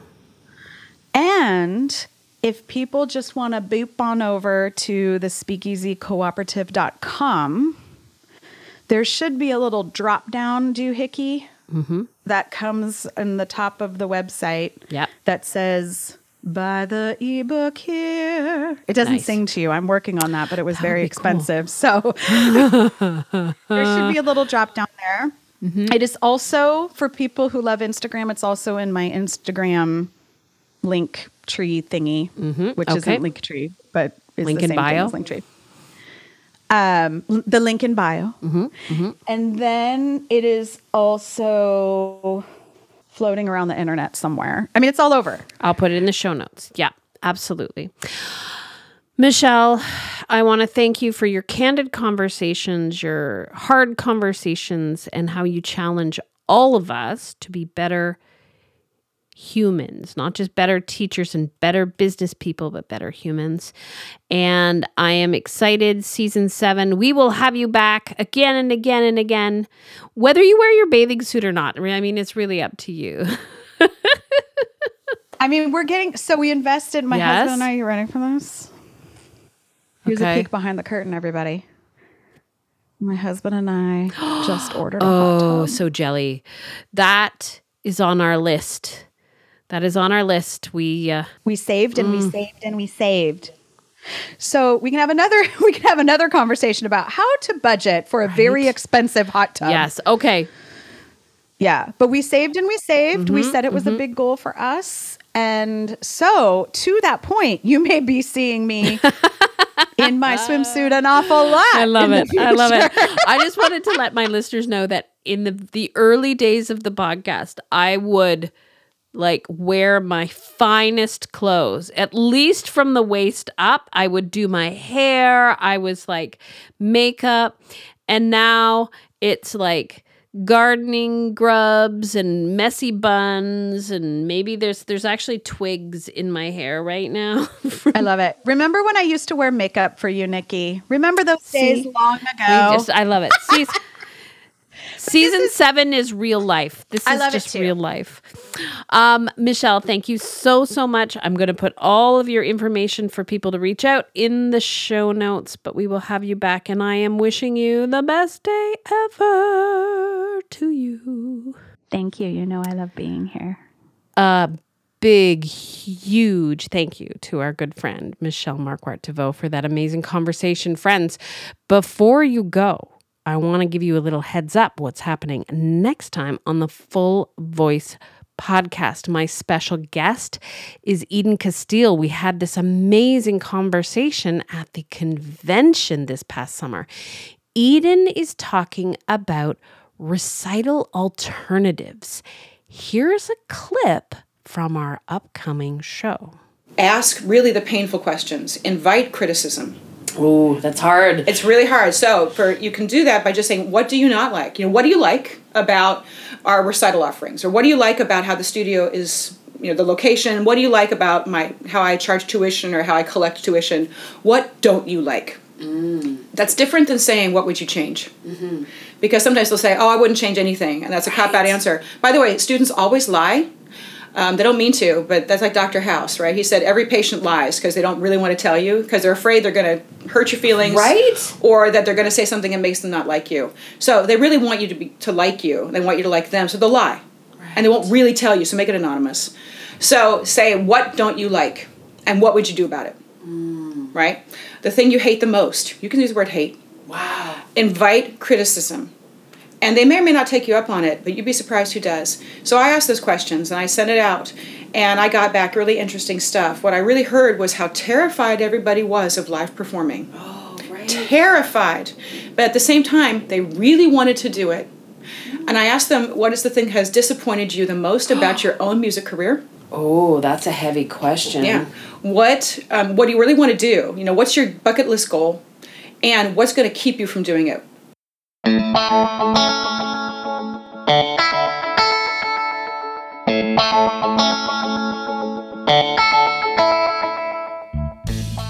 And 1.15 2.07
if 2.43 2.67
people 2.69 3.07
just 3.07 3.35
want 3.35 3.55
to 3.55 3.61
boop 3.61 3.99
on 4.01 4.21
over 4.23 4.71
to 4.71 5.19
the 5.19 5.27
speakeasycooperative.com, 5.29 7.77
there 8.89 9.05
should 9.05 9.39
be 9.39 9.51
a 9.51 9.59
little 9.59 9.85
drop 9.85 10.31
down 10.31 10.75
doohickey 10.75 11.47
mm-hmm. 11.73 12.03
that 12.27 12.51
comes 12.51 13.07
in 13.17 13.39
the 13.39 13.47
top 13.47 13.81
of 13.81 13.97
the 13.99 14.09
website 14.09 14.73
Yep. 14.91 15.09
that 15.25 15.47
says 15.47 16.19
buy 16.45 16.87
the 16.87 17.17
ebook 17.21 17.79
here. 17.79 18.77
It 18.89 18.95
doesn't 18.95 19.15
Nice. 19.15 19.25
sing 19.25 19.47
to 19.47 19.61
you. 19.61 19.71
I'm 19.71 19.87
working 19.87 20.23
on 20.23 20.33
that, 20.33 20.51
but 20.51 20.59
it 20.59 20.65
was 20.65 20.77
would 20.79 20.83
very 20.83 21.03
be 21.05 21.09
cool. 21.09 21.13
expensive. 21.13 21.71
So 21.71 22.15
there 22.29 23.85
should 23.85 24.13
be 24.13 24.19
a 24.19 24.23
little 24.23 24.45
drop 24.45 24.75
down 24.75 24.89
there. 24.99 25.31
Mm-hmm. 25.63 25.93
It 25.93 26.03
is 26.03 26.17
also 26.21 26.89
for 26.89 27.09
people 27.09 27.49
who 27.49 27.61
love 27.63 27.81
Instagram. 27.81 28.31
It's 28.31 28.43
also 28.43 28.77
in 28.79 28.93
my 28.93 29.09
Instagram 29.11 30.09
link 30.83 31.29
tree 31.47 31.81
thingy, 31.83 32.31
which 32.77 32.89
Okay. 32.89 32.99
isn't 32.99 33.23
link 33.23 33.41
tree, 33.41 33.71
but 33.93 34.17
is 34.37 34.47
Link 34.47 34.59
the 34.61 34.65
in 34.67 34.75
bio? 34.75 35.09
thing 35.09 35.23
as 35.25 35.31
Linktree. 35.31 35.43
Um, 36.71 37.23
the 37.47 37.61
link 37.61 37.85
in 37.85 37.95
bio, 37.95 38.33
Mm-hmm, 38.43 39.11
and 39.29 39.59
then 39.59 40.27
it 40.31 40.43
is 40.45 40.81
also 40.95 42.43
floating 43.13 43.49
around 43.49 43.69
the 43.69 43.79
internet 43.79 44.17
somewhere. 44.17 44.71
I 44.75 44.81
mean, 44.81 44.89
it's 44.89 44.99
all 44.99 45.13
over. 45.13 45.39
I'll 45.61 45.75
put 45.75 45.91
it 45.91 45.97
in 45.97 46.07
the 46.07 46.13
show 46.13 46.33
notes. 46.33 46.73
Yeah, 46.75 46.91
absolutely. 47.23 47.91
Michelle, 49.19 49.85
I 50.31 50.43
want 50.43 50.63
to 50.63 50.67
thank 50.67 51.03
you 51.03 51.13
for 51.13 51.27
your 51.27 51.43
candid 51.43 51.93
conversations, 51.93 53.03
your 53.03 53.51
hard 53.53 53.99
conversations, 53.99 55.09
and 55.09 55.31
how 55.31 55.45
you 55.45 55.61
challenge 55.61 56.19
all 56.49 56.75
of 56.75 56.91
us 56.91 57.35
to 57.41 57.51
be 57.51 57.67
better 57.67 58.19
humans, 59.43 60.17
not 60.17 60.35
just 60.35 60.55
better 60.55 60.79
teachers 60.79 61.35
and 61.35 61.51
better 61.59 61.85
business 61.85 62.33
people, 62.33 62.71
but 62.71 62.89
better 62.89 63.11
humans. 63.11 63.73
And 64.31 64.87
I 64.97 65.11
am 65.13 65.35
excited. 65.35 66.05
Season 66.05 66.49
seven, 66.49 66.97
we 66.97 67.13
will 67.13 67.31
have 67.31 67.57
you 67.57 67.67
back 67.67 68.15
again 68.21 68.55
and 68.55 68.71
again 68.71 69.03
and 69.03 69.19
again, 69.19 69.67
whether 70.15 70.41
you 70.43 70.57
wear 70.59 70.73
your 70.73 70.87
bathing 70.91 71.23
suit 71.23 71.45
or 71.45 71.53
not. 71.53 71.79
I 71.79 72.01
mean, 72.01 72.19
it's 72.19 72.37
really 72.37 72.63
up 72.63 72.77
to 72.79 72.93
you. 72.93 73.27
I 75.41 75.49
mean, 75.49 75.73
we're 75.73 75.85
getting 75.85 76.17
so 76.17 76.37
we 76.37 76.53
invested. 76.53 77.05
My 77.05 77.17
Yes. 77.17 77.49
husband 77.49 77.63
and 77.63 77.71
I. 77.71 77.75
You 77.75 77.85
ready 77.85 78.11
for 78.11 78.21
this? 78.21 78.71
Here's 80.05 80.21
Okay. 80.21 80.35
a 80.41 80.43
peek 80.43 80.51
behind 80.51 80.79
the 80.79 80.85
curtain, 80.85 81.13
everybody. 81.15 81.67
My 83.01 83.17
husband 83.17 83.57
and 83.57 83.69
I 83.69 84.09
just 84.47 84.77
ordered 84.77 85.03
a 85.03 85.05
hot 85.07 85.13
oh, 85.13 85.39
tub. 85.41 85.49
Oh, 85.63 85.67
so 85.67 85.91
jelly. 85.91 86.45
That 86.93 87.61
is 87.83 87.99
on 87.99 88.21
our 88.21 88.39
list. 88.39 89.07
That 89.73 89.83
is 89.83 89.97
on 89.97 90.13
our 90.13 90.23
list. 90.23 90.73
We 90.73 91.11
uh, 91.11 91.25
We 91.45 91.57
saved 91.57 91.99
and 91.99 92.09
Mm. 92.09 92.13
we 92.13 92.31
saved 92.31 92.63
and 92.63 92.77
we 92.77 92.87
saved. 92.87 93.51
So 94.39 94.77
we 94.77 94.91
can 94.91 95.01
have 95.01 95.11
another 95.11 95.43
we 95.65 95.73
can 95.73 95.83
have 95.83 95.99
another 95.99 96.29
conversation 96.29 96.87
about 96.87 97.11
how 97.11 97.37
to 97.43 97.55
budget 97.55 98.09
for 98.09 98.23
a 98.23 98.29
very 98.29 98.69
expensive 98.69 99.29
hot 99.31 99.55
tub. 99.57 99.71
yes. 99.71 99.99
Okay. 100.07 100.49
Yeah, 101.59 101.93
but 101.99 102.09
we 102.09 102.23
saved 102.23 102.57
and 102.57 102.67
we 102.67 102.77
saved. 102.79 103.31
We 103.31 103.43
Mm-hmm, 103.43 103.51
said 103.53 103.65
it 103.65 103.73
was 103.73 103.87
a 103.87 103.93
big 103.93 104.15
goal 104.17 104.37
for 104.37 104.59
us. 104.59 105.17
And 105.35 105.97
so, 106.03 106.69
to 106.73 106.99
that 107.03 107.23
point, 107.23 107.65
you 107.65 107.79
may 107.83 108.01
be 108.01 108.21
seeing 108.21 108.67
me 108.67 108.99
in 109.97 110.19
my 110.19 110.35
swimsuit 110.37 110.93
an 110.93 111.07
awful 111.07 111.49
lot. 111.49 111.65
I 111.75 111.85
love 111.85 112.13
it. 112.13 112.29
I 112.39 112.51
love 112.51 112.73
it. 112.73 112.91
I 113.29 113.39
just 113.39 113.57
wanted 113.57 113.85
to 113.85 113.93
let 113.93 114.13
my 114.13 114.27
listeners 114.27 114.67
know 114.69 114.87
that 114.89 115.11
in 115.25 115.45
the 115.45 115.53
the 115.53 115.93
early 115.95 116.35
days 116.35 116.69
of 116.69 116.83
the 116.83 116.91
podcast, 116.91 117.61
I 117.71 117.97
would 117.97 118.51
like 119.15 119.47
wear 119.49 120.01
my 120.01 120.27
finest 120.27 121.33
clothes, 121.33 121.91
at 121.91 122.15
least 122.15 122.69
from 122.69 122.95
the 122.95 123.03
waist 123.03 123.51
up. 123.59 123.89
I 123.93 124.07
would 124.07 124.31
do 124.31 124.49
my 124.49 124.71
hair. 124.71 125.57
I 125.61 125.79
was 125.79 126.09
like 126.09 126.39
makeup. 126.79 127.61
And 128.09 128.31
now 128.31 128.91
it's 129.21 129.55
like 129.55 130.05
gardening 130.45 131.35
grubs 131.35 132.15
and 132.15 132.57
messy 132.57 132.91
buns 132.91 133.91
and 133.91 134.27
maybe 134.27 134.57
there's 134.57 134.85
there's 134.85 135.05
actually 135.05 135.39
twigs 135.39 136.09
in 136.09 136.33
my 136.33 136.51
hair 136.51 136.83
right 136.83 137.11
now. 137.11 137.49
I 137.95 138.01
love 138.01 138.19
it. 138.19 138.39
Remember 138.47 138.83
when 138.83 138.97
I 138.97 139.03
used 139.03 139.29
to 139.29 139.37
wear 139.37 139.51
makeup 139.51 139.99
for 139.99 140.09
you, 140.09 140.27
Nikki? 140.27 140.83
Remember 140.89 141.23
those 141.23 141.51
days 141.51 141.87
long 141.87 142.17
ago? 142.17 142.73
just 142.73 142.89
I 142.89 143.05
love 143.05 143.23
it. 143.23 143.33
Seas- 143.43 143.69
season 145.11 145.49
seven 145.51 145.93
is 145.93 146.13
real 146.13 146.41
life. 146.41 146.85
This 146.91 147.07
I 147.07 147.15
is 147.15 147.21
love 147.21 147.33
just 147.33 147.51
too. 147.53 147.61
real 147.61 147.75
life. 147.77 148.23
Um, 148.91 149.29
Michelle, 149.37 149.81
thank 149.81 150.09
you 150.09 150.19
so 150.19 150.65
so 150.65 150.87
much. 150.87 151.17
I'm 151.23 151.35
going 151.35 151.49
to 151.49 151.55
put 151.55 151.75
all 151.77 152.19
of 152.21 152.29
your 152.29 152.43
information 152.45 153.09
for 153.09 153.25
people 153.25 153.51
to 153.53 153.59
reach 153.59 153.85
out 153.85 154.07
in 154.15 154.51
the 154.51 154.61
show 154.61 155.13
notes, 155.13 155.57
but 155.57 155.75
we 155.75 155.87
will 155.87 156.01
have 156.01 156.25
you 156.25 156.37
back, 156.37 156.69
and 156.69 156.83
I 156.83 156.95
am 156.97 157.19
wishing 157.19 157.57
you 157.57 157.87
the 157.87 158.03
best 158.03 158.43
day 158.43 158.75
ever 158.91 160.43
to 160.51 160.71
you. 160.71 161.55
Thank 161.91 162.21
you. 162.21 162.29
You 162.29 162.47
know 162.47 162.63
I 162.67 162.73
love 162.73 162.95
being 162.95 163.27
here. 163.27 163.59
a 164.17 164.51
big, 165.01 165.45
huge 165.45 166.69
thank 166.69 167.01
you 167.01 167.09
to 167.23 167.41
our 167.41 167.53
good 167.53 167.75
friend, 167.75 168.15
Michelle 168.21 168.57
Markwart 168.57 169.03
Deveaux, 169.03 169.33
for 169.35 169.49
that 169.49 169.65
amazing 169.65 170.01
conversation. 170.03 170.77
Friends, 170.77 171.19
before 171.69 172.23
you 172.23 172.45
go, 172.45 172.92
I 173.25 173.37
want 173.37 173.63
to 173.63 173.69
give 173.69 173.85
you 173.85 173.97
a 173.97 174.01
little 174.01 174.21
heads 174.21 174.57
up 174.57 174.81
what's 174.81 175.01
happening 175.01 175.45
next 175.53 176.13
time 176.13 176.41
on 176.45 176.59
the 176.59 176.67
Full 176.67 177.31
Voice 177.39 177.97
podcast. 178.37 179.07
My 179.07 179.27
special 179.27 179.77
guest 179.77 180.41
is 180.83 181.07
Eden 181.09 181.37
Castile. 181.37 181.97
We 181.97 182.09
had 182.09 182.41
this 182.41 182.57
amazing 182.57 183.39
conversation 183.39 184.43
at 184.53 184.73
the 184.73 184.85
convention 184.91 186.07
this 186.07 186.25
past 186.25 186.57
summer. 186.57 186.89
Eden 187.55 188.09
is 188.09 188.35
talking 188.35 188.97
about 189.07 189.57
recital 189.99 190.89
alternatives. 190.93 192.25
Here's 192.67 193.31
a 193.31 193.37
clip 193.49 194.17
from 194.45 194.77
our 194.77 195.01
upcoming 195.07 195.79
show. 195.79 196.33
ask 196.77 197.23
really 197.25 197.53
the 197.53 197.61
painful 197.61 198.01
questions 198.01 198.57
invite 198.57 199.13
criticism 199.13 199.79
Oh, 200.19 200.61
that's 200.61 200.81
hard. 200.81 201.29
it's 201.29 201.45
really 201.45 201.67
hard. 201.67 201.95
So 201.95 202.29
for 202.31 202.53
you 202.53 202.71
can 202.71 202.87
do 202.87 203.05
that 203.05 203.25
by 203.25 203.33
just 203.33 203.49
saying 203.49 203.71
what 203.71 203.89
do 203.89 203.97
you 203.97 204.09
not 204.09 204.33
like? 204.33 204.59
You 204.59 204.67
know 204.67 204.73
what 204.73 204.83
do 204.83 204.89
you 204.89 205.01
like 205.01 205.41
about 205.55 206.05
our 206.45 206.63
recital 206.63 207.03
offerings? 207.03 207.45
Or 207.45 207.51
what 207.51 207.63
do 207.63 207.69
you 207.69 207.77
like 207.77 208.01
about 208.01 208.25
how 208.25 208.35
the 208.35 208.45
studio 208.45 208.87
is 208.87 209.39
you 209.61 209.71
know 209.71 209.77
the 209.77 209.85
location? 209.85 210.45
What 210.45 210.57
do 210.57 210.61
you 210.61 210.69
like 210.69 210.93
about 210.93 211.27
my 211.27 211.55
how 211.69 211.83
i 211.83 211.97
charge 211.97 212.27
tuition 212.27 212.75
or 212.75 212.83
how 212.83 212.97
i 212.97 213.03
collect 213.03 213.45
tuition? 213.45 213.89
What 214.23 214.61
don't 214.61 214.89
you 214.89 215.01
like? 215.01 215.39
Mm. 215.59 216.19
That's 216.35 216.55
different 216.55 216.89
than 216.89 216.99
saying 216.99 217.33
what 217.33 217.47
would 217.47 217.61
you 217.61 217.67
change? 217.67 218.11
Mm-hmm. 218.27 218.65
Because 219.01 219.23
sometimes 219.23 219.49
they'll 219.49 219.59
say 219.59 219.77
oh 219.77 219.89
i 219.89 219.97
wouldn't 219.97 220.19
change 220.19 220.39
anything. 220.39 220.85
And 220.85 220.93
that's 220.93 221.07
a 221.07 221.11
cop 221.11 221.35
out 221.35 221.47
answer. 221.47 221.83
By 222.01 222.13
the 222.13 222.21
way 222.21 222.39
students 222.39 222.71
always 222.71 223.09
lie 223.09 223.49
um, 224.15 224.37
they 224.37 224.43
don't 224.43 224.59
mean 224.59 224.73
to, 224.73 225.05
but 225.09 225.27
that's 225.27 225.41
like 225.41 225.55
Dr. 225.55 225.81
House, 225.81 226.21
right? 226.21 226.35
He 226.35 226.43
said 226.43 226.63
every 226.63 226.87
patient 226.87 227.23
lies 227.23 227.57
because 227.57 227.75
they 227.75 227.81
don't 227.81 228.01
really 228.01 228.19
want 228.19 228.37
to 228.37 228.41
tell 228.41 228.59
you 228.59 228.83
because 228.83 229.03
they're 229.03 229.13
afraid 229.13 229.43
they're 229.43 229.53
going 229.53 229.79
to 229.79 230.09
hurt 230.09 230.33
your 230.33 230.41
feelings, 230.41 230.75
Right. 230.75 231.37
Or 231.41 231.71
that 231.71 231.87
they're 231.87 231.95
going 231.95 232.07
to 232.07 232.11
say 232.11 232.27
something 232.27 232.51
that 232.51 232.61
makes 232.61 232.81
them 232.81 232.91
not 232.91 233.07
like 233.07 233.31
you. 233.31 233.53
So 233.79 234.05
they 234.05 234.17
really 234.17 234.37
want 234.37 234.61
you 234.61 234.69
to 234.69 234.75
be 234.75 234.89
to 235.01 235.13
like 235.13 235.45
you. 235.45 235.71
They 235.71 235.81
want 235.81 235.97
you 235.97 236.03
to 236.03 236.11
like 236.11 236.31
them, 236.31 236.49
so 236.49 236.59
they'll 236.59 236.69
lie, 236.69 237.01
and 237.57 237.65
they 237.65 237.71
won't 237.71 237.91
really 237.91 238.13
tell 238.13 238.37
you. 238.37 238.45
So 238.45 238.57
make 238.57 238.69
it 238.69 238.75
anonymous. 238.75 239.35
So 239.79 240.25
say 240.25 240.63
what 240.63 240.95
don't 240.97 241.19
you 241.19 241.31
like, 241.31 241.69
and 242.07 242.21
what 242.21 242.35
would 242.35 242.51
you 242.51 242.55
do 242.55 242.67
about 242.67 242.87
it, 242.87 242.97
right? 243.25 244.25
The 244.61 244.71
thing 244.71 244.91
you 244.91 244.99
hate 244.99 245.21
the 245.21 245.27
most. 245.27 245.83
You 245.83 245.89
can 245.89 246.01
use 246.01 246.11
the 246.11 246.17
word 246.17 246.29
hate. 246.29 246.61
Wow. 246.87 247.37
Invite 247.57 248.21
criticism 248.21 248.93
and 249.63 249.77
they 249.77 249.87
may 249.87 250.01
or 250.01 250.03
may 250.03 250.13
not 250.13 250.27
take 250.27 250.47
you 250.47 250.55
up 250.55 250.69
on 250.69 250.85
it, 250.85 251.05
but 251.05 251.15
you'd 251.15 251.25
be 251.25 251.33
surprised 251.33 251.73
who 251.73 251.81
does. 251.81 252.23
So 252.43 252.59
I 252.59 252.69
asked 252.69 252.89
those 252.89 253.01
questions 253.01 253.51
and 253.51 253.59
I 253.59 253.65
sent 253.65 253.89
it 253.89 253.99
out, 253.99 254.35
and 254.75 255.01
I 255.01 255.09
got 255.09 255.33
back 255.33 255.57
really 255.57 255.79
interesting 255.79 256.21
stuff. 256.21 256.63
What 256.63 256.75
I 256.75 256.79
really 256.79 257.05
heard 257.05 257.39
was 257.39 257.55
how 257.55 257.69
terrified 257.69 258.43
everybody 258.43 258.83
was 258.83 259.17
of 259.17 259.29
live 259.31 259.55
performing. 259.55 260.13
Oh, 260.15 260.59
right. 260.69 260.89
Terrified. 260.89 261.93
But 262.35 262.47
at 262.47 262.53
the 262.53 262.61
same 262.61 262.83
time, 262.83 263.29
they 263.29 263.41
really 263.41 263.87
wanted 263.87 264.17
to 264.19 264.29
do 264.29 264.51
it. 264.51 264.69
And 265.47 265.59
I 265.59 265.67
asked 265.67 265.89
them, 265.89 266.17
what 266.17 266.33
is 266.33 266.43
the 266.43 266.51
thing 266.51 266.67
that 266.67 266.73
has 266.73 266.91
disappointed 266.91 267.55
you 267.55 267.67
the 267.67 267.75
most 267.75 268.11
about 268.11 268.45
your 268.45 268.61
own 268.61 268.81
music 268.81 269.05
career? 269.05 269.45
Oh, 269.71 270.21
that's 270.21 270.47
a 270.47 270.53
heavy 270.53 270.85
question. 270.85 271.45
Yeah. 271.45 271.65
What 272.03 272.59
um, 272.71 272.95
what 272.97 273.07
do 273.07 273.13
you 273.13 273.19
really 273.19 273.35
want 273.35 273.53
to 273.53 273.57
do? 273.57 273.95
You 273.97 274.05
know, 274.05 274.13
what's 274.13 274.37
your 274.37 274.49
bucket 274.51 274.89
list 274.89 275.09
goal? 275.09 275.43
And 276.03 276.37
what's 276.37 276.53
going 276.53 276.69
to 276.69 276.75
keep 276.75 276.99
you 276.99 277.07
from 277.07 277.23
doing 277.23 277.49
it? 277.49 277.63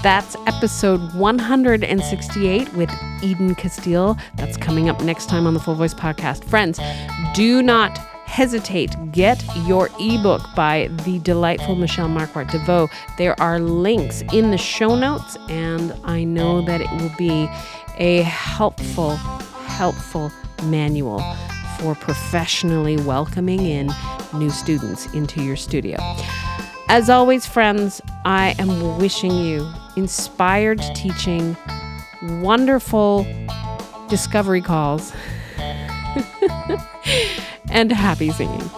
That's 0.01 0.37
episode 0.47 1.13
168 1.13 2.73
with 2.73 2.89
Eden 3.21 3.55
Castile. 3.55 4.17
That's 4.35 4.55
coming 4.55 4.87
up 4.87 5.01
next 5.01 5.27
time 5.27 5.45
on 5.45 5.53
the 5.53 5.59
Full 5.59 5.75
Voice 5.75 5.93
Podcast. 5.93 6.45
Friends, 6.45 6.79
do 7.33 7.61
not 7.61 7.97
hesitate. 8.33 8.95
Get 9.11 9.43
your 9.65 9.89
ebook 9.99 10.41
by 10.55 10.89
the 11.03 11.19
delightful 11.19 11.75
Michelle 11.75 12.07
Markwart 12.07 12.49
Deveaux. 12.49 12.89
There 13.17 13.37
are 13.41 13.59
links 13.59 14.23
in 14.31 14.51
the 14.51 14.57
show 14.57 14.95
notes, 14.95 15.37
and 15.49 15.93
I 16.05 16.23
know 16.23 16.65
that 16.65 16.79
it 16.79 16.89
will 16.91 17.11
be 17.17 17.49
a 17.97 18.21
helpful, 18.23 19.19
helpful 19.73 20.31
manual 20.65 21.19
for 21.79 21.95
professionally 21.95 22.97
welcoming 22.97 23.65
in 23.65 23.91
new 24.33 24.49
students 24.49 25.11
into 25.13 25.43
your 25.43 25.55
studio. 25.55 25.97
As 26.89 27.09
always, 27.09 27.45
friends, 27.45 28.01
I 28.23 28.55
am 28.59 28.97
wishing 28.99 29.31
you 29.31 29.67
inspired 29.95 30.79
teaching, 30.95 31.57
wonderful 32.41 33.25
discovery 34.09 34.61
calls, 34.61 35.11
and 37.69 37.91
happy 37.91 38.29
singing. 38.31 38.69